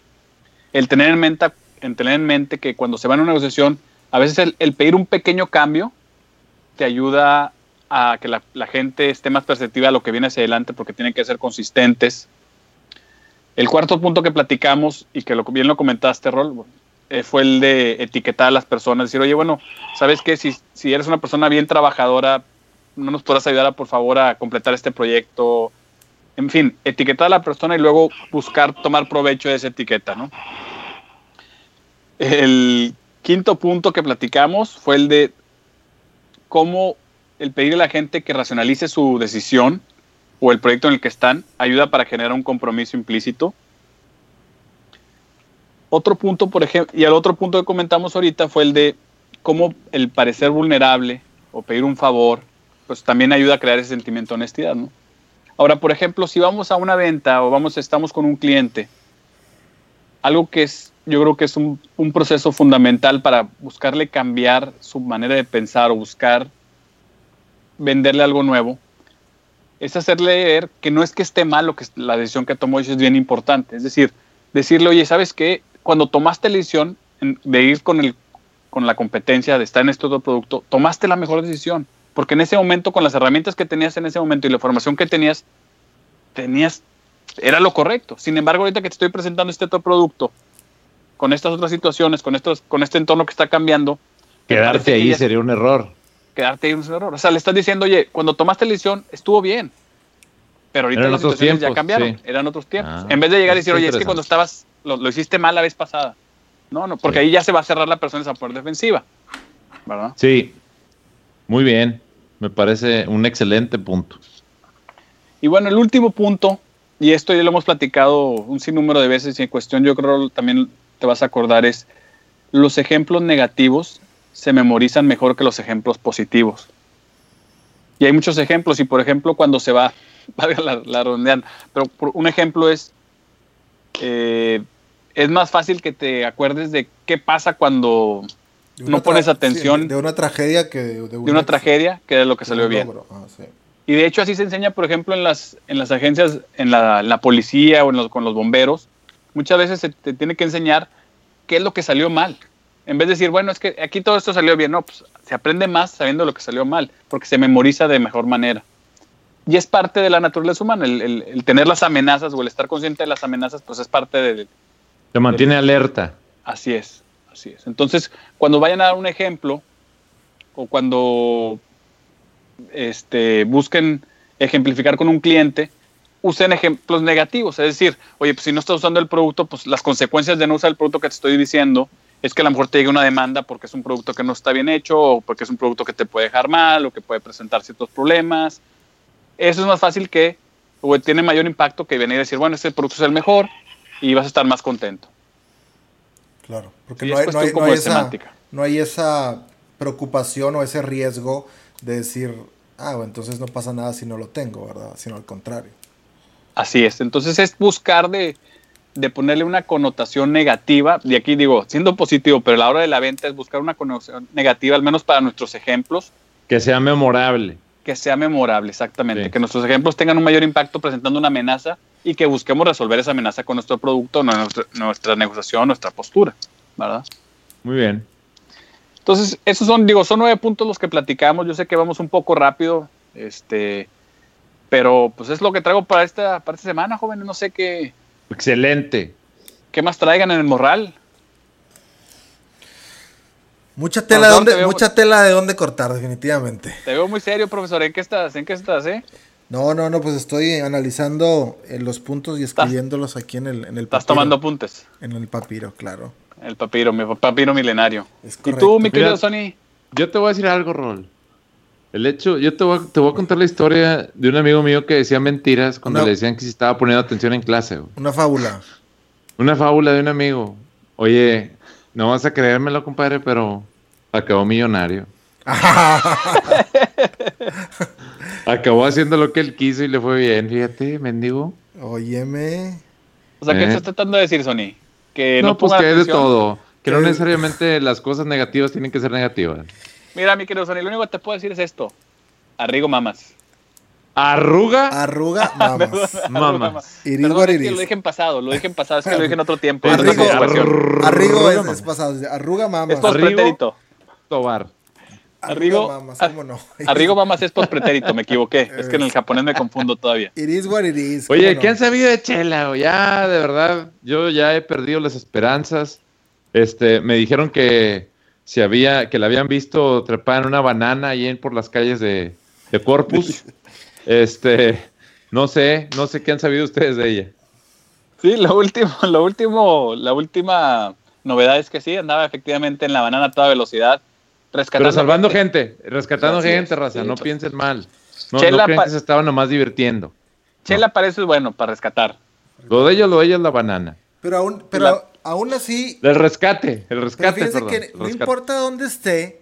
El 0.72 0.88
tener 0.88 1.10
en 1.10 1.20
mente, 1.20 1.48
en 1.82 1.94
tener 1.94 2.14
en 2.14 2.24
mente 2.24 2.56
que 2.56 2.74
cuando 2.74 2.96
se 2.96 3.06
va 3.06 3.16
a 3.16 3.18
una 3.18 3.26
negociación, 3.26 3.78
a 4.10 4.18
veces 4.18 4.54
el, 4.58 4.72
pedir 4.72 4.94
un 4.94 5.04
pequeño 5.04 5.48
cambio 5.48 5.92
te 6.76 6.86
ayuda 6.86 7.52
a 7.90 8.16
que 8.18 8.28
la, 8.28 8.66
gente 8.66 9.10
esté 9.10 9.28
más 9.28 9.44
perceptiva 9.44 9.88
a 9.88 9.90
lo 9.90 10.02
que 10.02 10.10
viene 10.10 10.28
hacia 10.28 10.40
adelante 10.40 10.72
porque 10.72 10.94
tienen 10.94 11.12
que 11.12 11.22
ser 11.22 11.36
consistentes. 11.36 12.28
El 13.56 13.68
cuarto 13.68 14.00
punto 14.00 14.22
que 14.22 14.30
platicamos 14.30 15.06
y 15.12 15.20
que 15.20 15.34
bien 15.52 15.66
lo 15.66 15.76
comentaste, 15.76 16.30
Rol, 16.30 16.64
eh, 17.10 17.22
fue 17.22 17.42
el 17.42 17.60
de 17.60 17.96
etiquetar 18.00 18.48
a 18.48 18.50
las 18.50 18.64
personas, 18.64 19.06
decir, 19.06 19.20
oye, 19.20 19.34
bueno, 19.34 19.60
¿sabes 19.98 20.20
qué? 20.22 20.36
Si, 20.36 20.54
si 20.74 20.92
eres 20.92 21.06
una 21.06 21.18
persona 21.18 21.48
bien 21.48 21.66
trabajadora, 21.66 22.42
no 22.96 23.10
nos 23.10 23.22
podrás 23.22 23.46
ayudar, 23.46 23.74
por 23.74 23.86
favor, 23.86 24.18
a 24.18 24.34
completar 24.36 24.74
este 24.74 24.92
proyecto. 24.92 25.72
En 26.36 26.50
fin, 26.50 26.76
etiquetar 26.84 27.26
a 27.26 27.30
la 27.30 27.42
persona 27.42 27.76
y 27.76 27.78
luego 27.78 28.10
buscar 28.30 28.74
tomar 28.74 29.08
provecho 29.08 29.48
de 29.48 29.54
esa 29.54 29.68
etiqueta, 29.68 30.14
¿no? 30.14 30.30
El 32.18 32.94
quinto 33.22 33.54
punto 33.54 33.92
que 33.92 34.02
platicamos 34.02 34.76
fue 34.76 34.96
el 34.96 35.08
de 35.08 35.32
cómo 36.48 36.96
el 37.38 37.52
pedirle 37.52 37.76
a 37.76 37.86
la 37.86 37.88
gente 37.88 38.22
que 38.22 38.32
racionalice 38.32 38.88
su 38.88 39.18
decisión 39.18 39.80
o 40.40 40.52
el 40.52 40.60
proyecto 40.60 40.88
en 40.88 40.94
el 40.94 41.00
que 41.00 41.08
están 41.08 41.44
ayuda 41.56 41.90
para 41.90 42.04
generar 42.04 42.32
un 42.32 42.42
compromiso 42.42 42.96
implícito 42.96 43.54
otro 45.90 46.14
punto, 46.14 46.48
por 46.48 46.62
ejemplo, 46.62 46.98
y 46.98 47.04
el 47.04 47.12
otro 47.12 47.34
punto 47.34 47.58
que 47.58 47.64
comentamos 47.64 48.14
ahorita 48.14 48.48
fue 48.48 48.62
el 48.64 48.72
de 48.72 48.96
cómo 49.42 49.74
el 49.92 50.10
parecer 50.10 50.50
vulnerable 50.50 51.22
o 51.52 51.62
pedir 51.62 51.84
un 51.84 51.96
favor, 51.96 52.40
pues 52.86 53.02
también 53.02 53.32
ayuda 53.32 53.54
a 53.54 53.58
crear 53.58 53.78
ese 53.78 53.90
sentimiento 53.90 54.34
de 54.34 54.36
honestidad, 54.36 54.74
¿no? 54.74 54.90
Ahora, 55.56 55.76
por 55.76 55.90
ejemplo, 55.90 56.26
si 56.26 56.38
vamos 56.38 56.70
a 56.70 56.76
una 56.76 56.94
venta 56.94 57.42
o 57.42 57.50
vamos, 57.50 57.76
estamos 57.78 58.12
con 58.12 58.24
un 58.24 58.36
cliente, 58.36 58.88
algo 60.22 60.48
que 60.48 60.62
es, 60.62 60.92
yo 61.04 61.20
creo 61.20 61.36
que 61.36 61.46
es 61.46 61.56
un, 61.56 61.80
un 61.96 62.12
proceso 62.12 62.52
fundamental 62.52 63.22
para 63.22 63.48
buscarle 63.58 64.08
cambiar 64.08 64.72
su 64.80 65.00
manera 65.00 65.34
de 65.34 65.44
pensar 65.44 65.90
o 65.90 65.96
buscar 65.96 66.48
venderle 67.78 68.22
algo 68.22 68.42
nuevo, 68.42 68.78
es 69.80 69.96
hacerle 69.96 70.44
ver 70.44 70.70
que 70.80 70.90
no 70.90 71.02
es 71.02 71.12
que 71.12 71.22
esté 71.22 71.44
mal 71.44 71.66
lo 71.66 71.76
que 71.76 71.86
la 71.96 72.16
decisión 72.16 72.46
que 72.46 72.56
tomó 72.56 72.80
es 72.80 72.96
bien 72.96 73.16
importante. 73.16 73.76
Es 73.76 73.82
decir, 73.82 74.12
decirle, 74.52 74.88
oye, 74.88 75.06
¿sabes 75.06 75.32
qué? 75.32 75.62
Cuando 75.88 76.06
tomaste 76.06 76.50
la 76.50 76.56
decisión 76.56 76.98
de 77.18 77.62
ir 77.62 77.82
con, 77.82 78.00
el, 78.00 78.14
con 78.68 78.86
la 78.86 78.94
competencia, 78.94 79.56
de 79.56 79.64
estar 79.64 79.80
en 79.80 79.88
este 79.88 80.04
otro 80.04 80.20
producto, 80.20 80.62
tomaste 80.68 81.08
la 81.08 81.16
mejor 81.16 81.40
decisión. 81.40 81.86
Porque 82.12 82.34
en 82.34 82.42
ese 82.42 82.58
momento, 82.58 82.92
con 82.92 83.02
las 83.02 83.14
herramientas 83.14 83.56
que 83.56 83.64
tenías 83.64 83.96
en 83.96 84.04
ese 84.04 84.20
momento 84.20 84.46
y 84.46 84.50
la 84.50 84.56
información 84.56 84.96
que 84.96 85.06
tenías, 85.06 85.44
tenías, 86.34 86.82
era 87.38 87.58
lo 87.58 87.72
correcto. 87.72 88.16
Sin 88.18 88.36
embargo, 88.36 88.64
ahorita 88.64 88.82
que 88.82 88.90
te 88.90 88.92
estoy 88.92 89.08
presentando 89.08 89.50
este 89.50 89.64
otro 89.64 89.80
producto, 89.80 90.30
con 91.16 91.32
estas 91.32 91.52
otras 91.52 91.70
situaciones, 91.70 92.22
con, 92.22 92.34
estos, 92.34 92.62
con 92.68 92.82
este 92.82 92.98
entorno 92.98 93.24
que 93.24 93.30
está 93.30 93.46
cambiando. 93.46 93.98
Quedarte 94.46 94.92
ahí 94.92 95.14
sería 95.14 95.38
un 95.38 95.48
error. 95.48 95.88
Quedarte 96.34 96.66
ahí 96.66 96.74
un 96.74 96.84
error. 96.84 97.14
O 97.14 97.18
sea, 97.18 97.30
le 97.30 97.38
estás 97.38 97.54
diciendo, 97.54 97.86
oye, 97.86 98.10
cuando 98.12 98.34
tomaste 98.34 98.66
la 98.66 98.72
decisión, 98.72 99.06
estuvo 99.10 99.40
bien. 99.40 99.72
Pero 100.70 100.88
ahorita 100.88 101.00
Eran 101.00 101.12
las 101.12 101.22
situaciones 101.22 101.60
ya 101.60 101.72
cambiaron. 101.72 102.10
sí. 102.10 102.22
Eran 102.24 102.46
otros 102.46 102.66
tiempos. 102.66 102.92
Ah, 102.94 103.06
en 103.08 103.20
vez 103.20 103.30
de 103.30 103.38
llegar 103.38 103.56
y 103.56 103.60
decir, 103.60 103.72
oye, 103.72 103.88
es 103.88 103.96
que 103.96 104.04
cuando 104.04 104.20
estabas, 104.20 104.66
lo, 104.84 104.96
lo 104.96 105.08
hiciste 105.08 105.38
mal 105.38 105.54
la 105.54 105.62
vez 105.62 105.74
pasada. 105.74 106.14
No, 106.70 106.86
no, 106.86 106.96
porque 106.96 107.18
Sí. 107.20 107.24
ahí 107.26 107.30
ya 107.30 107.42
se 107.42 107.52
va 107.52 107.60
a 107.60 107.64
cerrar 107.64 107.88
la 107.88 107.96
persona 107.96 108.22
esa 108.22 108.34
por 108.34 108.52
defensiva. 108.52 109.04
¿Verdad? 109.86 110.12
Sí. 110.16 110.52
Muy 111.46 111.64
bien. 111.64 112.00
Me 112.40 112.50
parece 112.50 113.06
un 113.08 113.24
excelente 113.26 113.78
punto. 113.78 114.16
Y 115.40 115.46
bueno, 115.48 115.68
el 115.68 115.76
último 115.76 116.10
punto, 116.10 116.60
y 117.00 117.12
esto 117.12 117.32
ya 117.34 117.42
lo 117.42 117.50
hemos 117.50 117.64
platicado 117.64 118.28
un 118.30 118.60
sinnúmero 118.60 119.00
de 119.00 119.08
veces 119.08 119.38
y 119.38 119.44
en 119.44 119.48
cuestión 119.48 119.82
yo 119.84 119.94
creo 119.94 120.28
también 120.30 120.68
te 120.98 121.06
vas 121.06 121.22
a 121.22 121.26
acordar 121.26 121.64
es, 121.64 121.86
los 122.52 122.76
ejemplos 122.78 123.22
negativos 123.22 124.00
se 124.32 124.52
memorizan 124.52 125.06
mejor 125.06 125.36
que 125.36 125.44
los 125.44 125.58
ejemplos 125.58 125.96
positivos. 125.98 126.68
Y 127.98 128.04
hay 128.06 128.12
muchos 128.12 128.38
ejemplos, 128.38 128.78
y 128.78 128.84
por 128.84 129.00
ejemplo 129.00 129.34
cuando 129.34 129.58
se 129.58 129.72
va, 129.72 129.92
valga 130.36 130.60
la, 130.62 130.82
la 130.84 131.02
redundancia, 131.04 131.48
pero 131.72 131.86
por- 131.86 132.10
un 132.14 132.26
ejemplo 132.26 132.68
es, 132.70 132.92
eh, 134.00 134.62
es 135.14 135.28
más 135.30 135.50
fácil 135.50 135.82
que 135.82 135.92
te 135.92 136.24
acuerdes 136.24 136.70
de 136.72 136.86
qué 137.06 137.18
pasa 137.18 137.54
cuando 137.54 138.24
no 138.78 139.02
pones 139.02 139.26
atención 139.28 139.82
sí, 139.82 139.88
de 139.88 139.96
una 139.96 140.14
tragedia 140.14 140.70
que 140.70 140.78
de, 140.82 141.08
de 141.08 141.16
una 141.18 141.44
tragedia 141.44 142.00
que 142.06 142.16
de 142.16 142.24
lo 142.24 142.36
que 142.36 142.44
salió 142.44 142.64
un 142.64 142.70
bien. 142.70 142.88
Ah, 143.10 143.24
sí. 143.36 143.44
Y 143.86 143.94
de 143.94 144.04
hecho 144.06 144.22
así 144.22 144.34
se 144.34 144.42
enseña, 144.42 144.70
por 144.72 144.84
ejemplo, 144.84 145.14
en 145.14 145.24
las, 145.24 145.56
en 145.66 145.78
las 145.78 145.90
agencias, 145.90 146.38
en 146.56 146.70
la, 146.70 147.00
en 147.00 147.08
la 147.08 147.18
policía 147.18 147.84
o 147.84 147.90
en 147.90 147.96
los- 147.96 148.08
con 148.10 148.22
los 148.24 148.34
bomberos. 148.34 148.86
Muchas 149.34 149.58
veces 149.58 149.80
se 149.80 149.88
te 149.88 150.12
tiene 150.12 150.36
que 150.36 150.44
enseñar 150.44 150.88
qué 151.46 151.56
es 151.56 151.62
lo 151.62 151.72
que 151.72 151.82
salió 151.82 152.10
mal. 152.10 152.36
En 152.86 152.98
vez 152.98 153.08
de 153.08 153.14
decir, 153.14 153.30
bueno, 153.30 153.50
es 153.50 153.58
que 153.58 153.76
aquí 153.82 154.00
todo 154.00 154.16
esto 154.16 154.32
salió 154.32 154.56
bien, 154.56 154.70
no, 154.70 154.82
pues 154.82 155.04
se 155.26 155.34
aprende 155.34 155.66
más 155.68 155.90
sabiendo 155.90 156.24
lo 156.24 156.32
que 156.34 156.40
salió 156.40 156.64
mal, 156.64 156.90
porque 157.08 157.26
se 157.26 157.36
memoriza 157.38 157.88
de 157.88 157.98
mejor 157.98 158.26
manera. 158.26 158.62
Y 159.50 159.56
es 159.56 159.66
parte 159.66 160.00
de 160.00 160.10
la 160.10 160.20
naturaleza 160.20 160.62
humana, 160.62 160.84
el, 160.84 161.00
el- 161.00 161.22
el 161.26 161.42
tener 161.44 161.66
las 161.66 161.82
amenazas 161.82 162.34
o 162.34 162.42
el 162.42 162.48
estar 162.48 162.68
consciente 162.68 163.02
de 163.04 163.08
las 163.08 163.24
amenazas, 163.24 163.62
pues 163.62 163.78
es 163.78 163.88
parte 163.88 164.18
de, 164.18 164.46
Te 165.12 165.20
mantiene 165.20 165.54
alerta. 165.56 166.12
Así 166.44 166.74
es, 166.74 167.02
así 167.32 167.50
es. 167.50 167.66
Entonces, 167.66 168.10
cuando 168.36 168.60
vayan 168.60 168.80
a 168.82 168.84
dar 168.84 168.94
un 168.94 169.06
ejemplo 169.06 169.62
o 170.54 170.66
cuando 170.66 171.58
este, 172.72 173.44
busquen 173.44 174.04
ejemplificar 174.38 174.96
con 174.96 175.08
un 175.08 175.20
cliente, 175.20 175.70
usen 176.22 176.52
ejemplos 176.52 177.02
negativos. 177.02 177.58
Es 177.58 177.66
decir, 177.66 177.96
oye, 178.18 178.34
pues 178.34 178.44
si 178.44 178.52
no 178.52 178.60
estás 178.60 178.76
usando 178.76 179.00
el 179.00 179.06
producto, 179.08 179.46
pues 179.46 179.66
las 179.66 179.82
consecuencias 179.82 180.38
de 180.38 180.46
no 180.46 180.54
usar 180.54 180.70
el 180.70 180.76
producto 180.76 181.00
que 181.00 181.08
te 181.08 181.14
estoy 181.14 181.36
diciendo 181.36 181.88
es 182.20 182.34
que 182.34 182.42
a 182.42 182.44
lo 182.44 182.50
mejor 182.50 182.66
te 182.68 182.78
llegue 182.78 182.90
una 182.90 183.04
demanda 183.04 183.42
porque 183.42 183.66
es 183.66 183.74
un 183.74 183.82
producto 183.84 184.12
que 184.12 184.24
no 184.24 184.32
está 184.32 184.52
bien 184.52 184.68
hecho 184.68 184.98
o 185.00 185.20
porque 185.20 185.44
es 185.44 185.50
un 185.50 185.56
producto 185.56 185.84
que 185.84 185.92
te 185.92 186.04
puede 186.04 186.26
dejar 186.26 186.48
mal 186.48 186.84
o 186.86 186.90
que 186.90 187.00
puede 187.00 187.20
presentar 187.20 187.62
ciertos 187.62 187.88
problemas. 187.90 188.60
Eso 189.38 189.62
es 189.62 189.66
más 189.66 189.80
fácil 189.80 190.10
que, 190.10 190.38
o 190.82 190.98
tiene 191.00 191.22
mayor 191.22 191.46
impacto 191.46 191.86
que 191.86 191.98
venir 191.98 192.16
a 192.16 192.20
decir, 192.20 192.38
bueno, 192.38 192.56
este 192.56 192.72
producto 192.72 192.96
es 192.96 193.02
el 193.02 193.12
mejor 193.12 193.48
y 194.00 194.14
vas 194.14 194.24
a 194.24 194.28
estar 194.28 194.46
más 194.46 194.62
contento. 194.62 195.08
Claro, 196.46 196.72
porque 196.86 197.06
Sí, 197.06 197.06
no, 197.06 197.16
hay, 197.18 197.28
no, 197.30 197.40
hay, 197.40 197.52
no 197.52 197.52
como 197.52 197.66
hay 197.66 197.72
de 197.72 197.78
esa, 197.78 197.90
semántica. 197.90 198.36
no 198.50 198.62
hay 198.62 198.78
esa 198.78 199.46
preocupación 199.78 200.56
o 200.56 200.62
ese 200.62 200.82
riesgo 200.82 201.48
de 201.82 201.96
decir, 201.98 202.34
ah, 202.78 202.92
bueno, 202.96 203.04
entonces 203.04 203.38
no 203.40 203.46
pasa 203.46 203.72
nada 203.72 203.92
si 203.92 204.06
no 204.06 204.16
lo 204.18 204.28
tengo, 204.28 204.66
¿verdad? 204.66 204.94
Sino 204.96 205.16
al 205.16 205.24
contrario. 205.24 205.72
Así 206.54 206.84
es. 206.84 207.00
Entonces 207.00 207.38
es 207.38 207.56
buscar 207.58 208.10
de, 208.10 208.36
de 208.94 209.10
ponerle 209.10 209.44
una 209.44 209.62
connotación 209.62 210.32
negativa. 210.32 211.00
Y 211.04 211.14
aquí 211.14 211.36
digo, 211.36 211.64
siendo 211.68 211.96
positivo, 211.96 212.40
pero 212.40 212.56
a 212.56 212.58
la 212.58 212.70
hora 212.70 212.80
de 212.80 212.88
la 212.88 213.00
venta 213.00 213.28
es 213.28 213.34
buscar 213.36 213.60
una 213.60 213.74
connotación 213.74 214.28
negativa, 214.32 214.74
al 214.74 214.82
menos 214.82 215.04
para 215.04 215.20
nuestros 215.20 215.54
ejemplos, 215.54 216.12
Que 216.48 216.60
sea 216.60 216.80
memorable. 216.80 217.58
Que 217.88 217.96
sea 217.96 218.16
memorable, 218.16 218.68
exactamente. 218.68 219.24
Sí. 219.24 219.30
Que 219.30 219.38
nuestros 219.38 219.64
ejemplos 219.64 219.96
tengan 219.96 220.18
un 220.18 220.22
mayor 220.22 220.42
impacto 220.42 220.78
presentando 220.78 221.18
una 221.18 221.28
amenaza 221.28 221.78
y 222.04 222.14
que 222.14 222.26
busquemos 222.26 222.68
resolver 222.68 222.98
esa 222.98 223.12
amenaza 223.12 223.44
con 223.44 223.56
nuestro 223.56 223.78
producto, 223.78 224.22
nuestra 224.22 225.16
negociación, 225.16 225.68
nuestra 225.68 225.90
postura, 225.90 226.34
¿verdad? 226.76 227.02
Muy 227.62 227.76
bien. 227.76 228.04
Entonces, 228.98 229.38
esos 229.46 229.66
son, 229.66 229.86
digo, 229.86 230.04
son 230.04 230.18
nueve 230.18 230.36
puntos 230.36 230.66
los 230.66 230.78
que 230.78 230.86
platicamos. 230.86 231.46
Yo 231.46 231.54
sé 231.54 231.66
que 231.66 231.76
vamos 231.76 231.98
un 231.98 232.10
poco 232.10 232.34
rápido, 232.34 232.90
este, 233.14 233.88
pero 234.68 235.10
pues 235.16 235.30
es 235.30 235.40
lo 235.40 235.50
que 235.50 235.62
traigo 235.62 235.82
para 235.82 236.02
esta, 236.02 236.40
para 236.40 236.56
esta 236.56 236.68
semana, 236.68 236.98
jóvenes. 236.98 237.24
No 237.24 237.32
sé 237.32 237.48
qué, 237.48 237.94
Excelente. 238.28 239.14
qué 239.72 239.80
más 239.80 239.96
traigan 239.96 240.30
en 240.30 240.40
el 240.40 240.44
morral. 240.44 240.92
Mucha 243.78 244.06
tela, 244.06 244.20
de 244.20 244.24
Perdón, 244.26 244.36
dónde, 244.44 244.52
te 244.52 244.58
veo- 244.58 244.66
mucha 244.66 244.94
tela 244.94 245.22
de 245.22 245.30
dónde 245.30 245.54
cortar, 245.56 245.92
definitivamente. 245.94 246.74
Te 246.84 246.92
veo 246.92 247.06
muy 247.06 247.20
serio, 247.20 247.46
profesor. 247.48 247.82
¿En 247.84 247.92
qué 247.92 248.00
estás? 248.00 248.34
¿En 248.34 248.44
qué 248.44 248.52
estás, 248.52 248.84
eh? 248.86 249.04
No, 249.48 249.72
no, 249.72 249.88
no, 249.88 250.00
pues 250.00 250.14
estoy 250.16 250.54
analizando 250.56 251.56
eh, 251.68 251.78
los 251.78 252.00
puntos 252.00 252.38
y 252.40 252.42
escribiéndolos 252.42 253.16
aquí 253.16 253.36
en 253.36 253.46
el, 253.46 253.64
en 253.66 253.78
el 253.78 253.84
Estás 253.84 254.00
papiro. 254.04 254.06
tomando 254.14 254.34
apuntes. 254.36 254.84
En 255.00 255.12
el 255.12 255.28
papiro, 255.28 255.72
claro. 255.76 256.12
El 256.42 256.56
papiro, 256.56 256.92
mi 256.92 257.04
papiro 257.14 257.54
milenario. 257.54 258.06
Es 258.24 258.38
¿Y 258.44 258.52
tú, 258.52 258.78
mi 258.80 258.90
querido 258.90 259.12
Mira. 259.12 259.16
Sony? 259.16 259.54
Yo 259.92 260.10
te 260.10 260.18
voy 260.18 260.26
a 260.26 260.28
decir 260.30 260.46
algo, 260.48 260.72
Rol. 260.72 261.06
El 261.92 262.04
hecho, 262.04 262.36
yo 262.36 262.54
te 262.56 262.64
voy, 262.64 262.78
a, 262.78 262.82
te 262.92 263.00
voy 263.00 263.12
a 263.12 263.14
contar 263.14 263.38
la 263.38 263.44
historia 263.44 264.10
de 264.12 264.28
un 264.28 264.36
amigo 264.36 264.62
mío 264.62 264.84
que 264.86 264.94
decía 264.94 265.18
mentiras 265.20 265.78
cuando 265.78 266.00
No. 266.00 266.04
le 266.04 266.10
decían 266.10 266.34
que 266.34 266.40
si 266.42 266.48
estaba 266.48 266.76
poniendo 266.76 267.00
atención 267.00 267.32
en 267.32 267.40
clase. 267.42 267.76
güey. 267.78 267.88
Una 267.96 268.12
fábula. 268.12 268.60
Una 269.38 269.56
fábula 269.56 269.92
de 269.92 270.00
un 270.00 270.08
amigo. 270.08 270.54
Oye, 270.96 271.52
no 271.98 272.10
vas 272.10 272.24
a 272.24 272.32
creérmelo, 272.32 272.84
compadre, 272.84 273.18
pero 273.18 273.64
acabó 274.12 274.44
millonario. 274.44 275.04
Acabó 278.46 278.86
haciendo 278.86 279.16
lo 279.16 279.32
que 279.32 279.40
él 279.40 279.56
quiso 279.56 279.82
y 279.82 279.88
le 279.88 280.00
fue 280.00 280.18
bien. 280.18 280.48
Fíjate, 280.48 280.98
mendigo. 281.00 281.52
Óyeme. 281.80 282.78
O 283.40 283.44
sea, 283.44 283.54
¿qué 283.54 283.64
Eh. 283.64 283.68
estás 283.68 283.82
tratando 283.82 284.16
de 284.16 284.22
decir, 284.22 284.42
Sony? 284.44 284.74
Que 285.12 285.40
no, 285.42 285.48
no, 285.48 285.58
pues 285.58 285.72
que 285.72 285.86
hay 285.86 285.96
de 285.96 286.04
todo. 286.06 286.58
Que 286.82 286.90
no 286.92 286.98
Que- 287.00 287.06
necesariamente 287.06 287.80
las 287.80 288.00
cosas 288.00 288.26
negativas 288.26 288.70
tienen 288.72 288.90
que 288.90 289.00
ser 289.00 289.10
negativas. 289.10 289.66
Mira, 290.14 290.36
mi 290.36 290.46
querido 290.46 290.64
Sony, 290.66 290.76
lo 290.82 290.88
único 290.88 291.02
que 291.02 291.08
te 291.08 291.18
puedo 291.18 291.34
decir 291.36 291.50
es 291.52 291.58
esto. 291.58 291.92
Arrigo 292.56 292.86
mamas. 292.88 293.34
Arruga, 294.20 294.88
Arruga, 294.88 295.52
mamas. 295.58 296.14
Arrigo 296.16 296.58
mamas. 296.58 297.00
Iris 297.04 297.20
Perdón, 297.28 297.50
es 297.50 297.58
que 297.58 297.70
lo 297.70 297.78
dije 297.78 297.94
en 297.94 298.02
pasado, 298.02 298.40
lo 298.40 298.52
dije 298.52 298.66
en 298.66 298.74
pasado, 298.74 298.98
es 298.98 299.06
que 299.06 299.12
lo 299.12 299.22
dije 299.22 299.34
en 299.34 299.40
otro 299.40 299.58
tiempo. 299.58 299.88
Arrigo, 299.88 300.24
situación. 300.24 300.68
Arrigo 301.04 301.38
Arruga, 301.38 301.50
es, 301.52 301.56
mamas. 301.58 301.76
es 301.76 301.82
pasado. 301.82 302.16
Arruga, 302.28 302.68
mamas. 302.68 302.96
Es 302.96 303.00
post-pretérito. 303.00 303.76
Tobar. 304.28 304.66
Arrigo, 305.40 305.84
Arruga, 305.84 306.00
mamas, 306.00 306.18
¿cómo 306.18 306.42
no? 306.42 306.58
Arrigo 306.88 307.14
mamas 307.14 307.42
es 307.42 307.52
post-pretérito, 307.52 308.12
me 308.12 308.22
equivoqué. 308.22 308.72
Es 308.76 308.88
que 308.88 308.96
en 308.96 309.02
el 309.02 309.12
japonés 309.12 309.44
me 309.44 309.54
confundo 309.54 309.94
todavía. 309.94 310.32
It 310.34 310.48
is 310.48 310.66
what 310.66 310.82
it 310.82 310.96
is. 310.96 311.30
Oye, 311.30 311.50
¿cómo 311.50 311.60
¿qué 311.60 311.66
no? 311.68 311.70
han 311.70 311.78
sabido 311.78 312.10
de 312.10 312.20
Chela? 312.20 312.76
Ya, 312.76 313.28
de 313.28 313.38
verdad, 313.38 313.92
yo 314.02 314.30
ya 314.30 314.56
he 314.56 314.62
perdido 314.62 314.98
las 314.98 315.14
esperanzas. 315.14 316.00
Este, 316.52 317.00
me 317.00 317.14
dijeron 317.14 317.50
que 317.50 318.08
si 318.44 318.62
había, 318.62 319.10
que 319.10 319.20
la 319.20 319.26
habían 319.26 319.46
visto 319.46 320.02
trepar 320.02 320.42
en 320.42 320.48
una 320.48 320.60
banana 320.60 321.10
ahí 321.10 321.26
en, 321.26 321.38
por 321.38 321.54
las 321.54 321.68
calles 321.68 322.00
de, 322.00 322.34
de 322.72 322.82
Corpus. 322.82 323.44
Este, 324.08 324.82
no 325.30 325.48
sé, 325.48 325.90
no 325.94 326.06
sé 326.06 326.22
qué 326.22 326.32
han 326.32 326.40
sabido 326.40 326.64
ustedes 326.64 326.96
de 326.96 327.08
ella. 327.10 327.28
Sí, 328.22 328.36
lo 328.38 328.56
último, 328.56 328.90
lo 329.02 329.22
último, 329.22 329.94
la 329.94 330.14
última 330.14 330.94
novedad 331.24 331.58
es 331.58 331.68
que 331.68 331.82
sí, 331.82 331.94
andaba 331.94 332.24
efectivamente 332.24 332.86
en 332.86 332.94
la 332.94 333.02
banana 333.02 333.26
a 333.26 333.30
toda 333.30 333.48
velocidad, 333.48 334.00
rescatando 334.50 334.88
Pero 334.88 334.92
salvando 334.92 335.28
gente, 335.28 335.76
rescatando 335.84 336.38
Así 336.38 336.48
gente, 336.48 336.72
es, 336.72 336.78
raza, 336.80 337.02
sí, 337.02 337.06
no 337.06 337.14
pues. 337.16 337.22
piensen 337.22 337.54
mal. 337.54 337.86
No, 338.32 338.40
Chela 338.40 338.66
no 338.66 338.82
que 338.84 338.90
se 338.90 338.96
estaban 338.96 339.26
nomás 339.26 339.50
divirtiendo. 339.50 340.10
Chela 340.64 340.88
parece 340.94 341.20
bueno 341.22 341.52
para 341.52 341.72
rescatar. 341.72 342.16
Lo 342.68 342.86
de 342.86 342.94
ellos, 342.94 343.10
lo 343.10 343.20
de 343.20 343.26
ellos 343.26 343.36
es 343.36 343.42
la 343.42 343.50
banana. 343.50 343.96
Pero 344.22 344.38
aún, 344.38 344.64
pero 344.70 344.84
La- 344.84 345.04
aún 345.22 345.52
así, 345.52 345.98
El 346.02 346.14
rescate, 346.14 346.72
el 346.72 346.84
pero 346.88 347.00
rescate, 347.02 347.32
fíjense 347.34 347.52
perdón. 347.60 347.70
que 347.70 347.78
no 347.80 348.04
rescate. 348.04 348.10
importa 348.12 348.54
dónde 348.58 348.86
esté, 348.86 349.40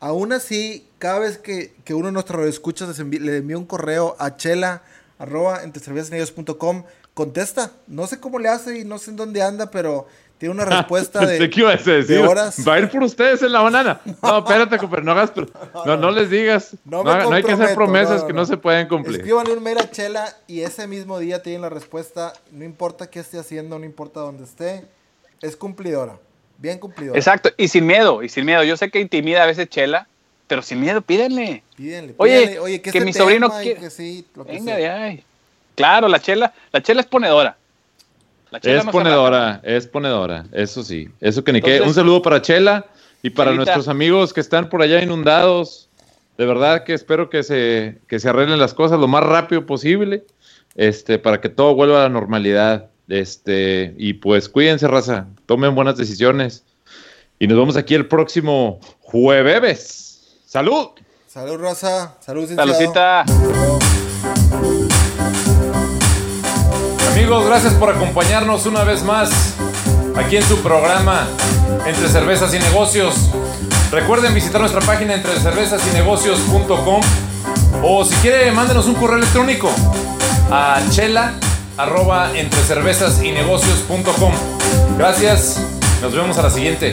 aún 0.00 0.32
así, 0.32 0.88
cada 0.98 1.20
vez 1.20 1.38
que, 1.38 1.74
que 1.84 1.94
uno 1.94 2.06
de 2.06 2.12
nuestros 2.12 2.46
escuchas 2.46 2.98
le 2.98 3.36
envía 3.36 3.56
un 3.58 3.66
correo 3.66 4.16
a 4.18 4.36
Chela, 4.36 4.82
arroba 5.18 5.62
entre 5.62 5.82
cervezasnegocios.com. 5.82 6.84
Contesta. 7.14 7.72
No 7.86 8.06
sé 8.06 8.18
cómo 8.20 8.38
le 8.38 8.48
hace 8.48 8.78
y 8.78 8.84
no 8.84 8.98
sé 8.98 9.10
en 9.10 9.16
dónde 9.16 9.42
anda, 9.42 9.70
pero 9.70 10.06
tiene 10.38 10.54
una 10.54 10.64
respuesta 10.78 11.26
de, 11.26 11.50
que 11.50 11.60
ibas 11.60 11.86
a 11.86 11.90
decir, 11.90 12.16
de 12.16 12.26
horas. 12.26 12.56
Va 12.66 12.74
a 12.74 12.78
ir 12.78 12.88
por 12.90 13.02
ustedes 13.02 13.42
en 13.42 13.52
la 13.52 13.60
banana. 13.60 14.00
No, 14.22 14.38
espérate, 14.38 14.78
compadre, 14.78 15.04
no 15.04 15.12
hagas. 15.12 15.32
No, 15.86 15.96
no 15.96 16.10
les 16.10 16.30
digas. 16.30 16.76
No 16.84 16.98
No, 16.98 17.04
me 17.04 17.10
haga- 17.10 17.24
no 17.24 17.32
hay 17.32 17.42
que 17.42 17.52
hacer 17.52 17.74
promesas 17.74 18.24
que 18.24 18.32
no. 18.32 18.46
se 18.46 18.56
pueden 18.56 18.88
cumplir. 18.88 19.16
Escríbanle 19.16 19.52
un 19.54 19.62
mail 19.62 19.78
a 19.78 19.90
Chela 19.90 20.34
y 20.46 20.60
ese 20.62 20.86
mismo 20.86 21.18
día 21.18 21.42
tienen 21.42 21.62
la 21.62 21.68
respuesta. 21.68 22.32
No 22.52 22.64
importa 22.64 23.10
qué 23.10 23.20
esté 23.20 23.38
haciendo, 23.38 23.78
no 23.78 23.84
importa 23.84 24.20
dónde 24.20 24.44
esté. 24.44 24.86
Es 25.42 25.56
cumplidora. 25.56 26.18
Bien 26.60 26.78
cumplidora. 26.78 27.18
Exacto, 27.18 27.50
y 27.56 27.68
sin 27.68 27.86
miedo, 27.86 28.22
y 28.22 28.28
sin 28.28 28.44
miedo. 28.44 28.62
Yo 28.62 28.76
sé 28.76 28.90
que 28.90 29.00
intimida 29.00 29.42
a 29.42 29.46
veces 29.46 29.68
Chela, 29.68 30.06
pero 30.46 30.62
sin 30.62 30.78
miedo, 30.80 31.00
pídenle. 31.00 31.62
Pídenle, 31.76 32.14
Oye, 32.18 32.38
pídenle, 32.40 32.58
oye, 32.60 32.76
que, 32.82 32.90
que 32.92 32.98
este 32.98 33.04
mi 33.04 33.12
sobrino 33.12 33.50
quiere- 33.50 33.80
que 33.80 33.90
sí, 33.90 34.26
lo 34.34 34.44
que 34.44 34.52
Venga 34.52 34.74
ahí. 34.74 35.24
Claro, 35.74 36.08
la 36.08 36.20
Chela, 36.20 36.52
la 36.72 36.82
Chela 36.82 37.00
es 37.00 37.06
ponedora. 37.06 37.56
La 38.50 38.60
Chela 38.60 38.80
Es 38.80 38.86
ponedora, 38.86 39.60
es 39.62 39.86
ponedora, 39.86 40.44
eso 40.52 40.82
sí. 40.82 41.08
Eso 41.20 41.42
que 41.44 41.52
ni 41.52 41.62
qué. 41.62 41.76
Entonces- 41.76 41.88
Un 41.88 41.94
saludo 42.02 42.20
para 42.20 42.42
Chela 42.42 42.84
y 43.22 43.30
para 43.30 43.52
Chelita. 43.52 43.64
nuestros 43.64 43.88
amigos 43.88 44.32
que 44.34 44.40
están 44.40 44.68
por 44.68 44.82
allá 44.82 45.00
inundados. 45.02 45.88
De 46.36 46.46
verdad 46.46 46.84
que 46.84 46.94
espero 46.94 47.30
que 47.30 47.42
se, 47.42 47.98
que 48.08 48.18
se 48.18 48.28
arreglen 48.28 48.58
las 48.58 48.74
cosas 48.74 48.98
lo 48.98 49.06
más 49.08 49.22
rápido 49.22 49.66
posible, 49.66 50.24
este, 50.74 51.18
para 51.18 51.40
que 51.40 51.48
todo 51.48 51.74
vuelva 51.74 52.00
a 52.00 52.02
la 52.04 52.08
normalidad. 52.08 52.86
Este, 53.10 53.94
y 53.98 54.14
pues 54.14 54.48
cuídense, 54.48 54.86
raza, 54.86 55.26
tomen 55.46 55.74
buenas 55.74 55.96
decisiones. 55.96 56.64
Y 57.38 57.46
nos 57.46 57.58
vemos 57.58 57.76
aquí 57.76 57.94
el 57.94 58.06
próximo 58.06 58.80
jueves. 59.00 60.38
¡Salud! 60.46 60.90
Salud, 61.26 61.58
Rosa. 61.58 62.16
Salud. 62.20 62.48
Saludcita. 62.54 63.24
Amigos, 67.12 67.46
gracias 67.46 67.74
por 67.74 67.90
acompañarnos 67.90 68.66
una 68.66 68.84
vez 68.84 69.02
más 69.02 69.54
aquí 70.16 70.36
en 70.36 70.42
su 70.44 70.58
programa 70.58 71.28
Entre 71.86 72.08
Cervezas 72.08 72.54
y 72.54 72.58
Negocios. 72.58 73.30
Recuerden 73.90 74.34
visitar 74.34 74.60
nuestra 74.60 74.80
página 74.82 75.14
entre 75.14 75.38
cervezas 75.40 75.82
y 75.90 75.94
negocios.com 75.94 77.00
o 77.82 78.04
si 78.04 78.14
quiere 78.16 78.52
mándenos 78.52 78.86
un 78.86 78.94
correo 78.94 79.18
electrónico 79.18 79.70
a 80.50 80.80
chela 80.90 81.34
arroba 81.82 82.36
entre 82.36 82.60
cervezas 82.62 83.22
y 83.22 83.32
negocios.com. 83.32 84.32
Gracias, 84.98 85.60
nos 86.02 86.14
vemos 86.14 86.36
a 86.38 86.42
la 86.42 86.50
siguiente. 86.50 86.90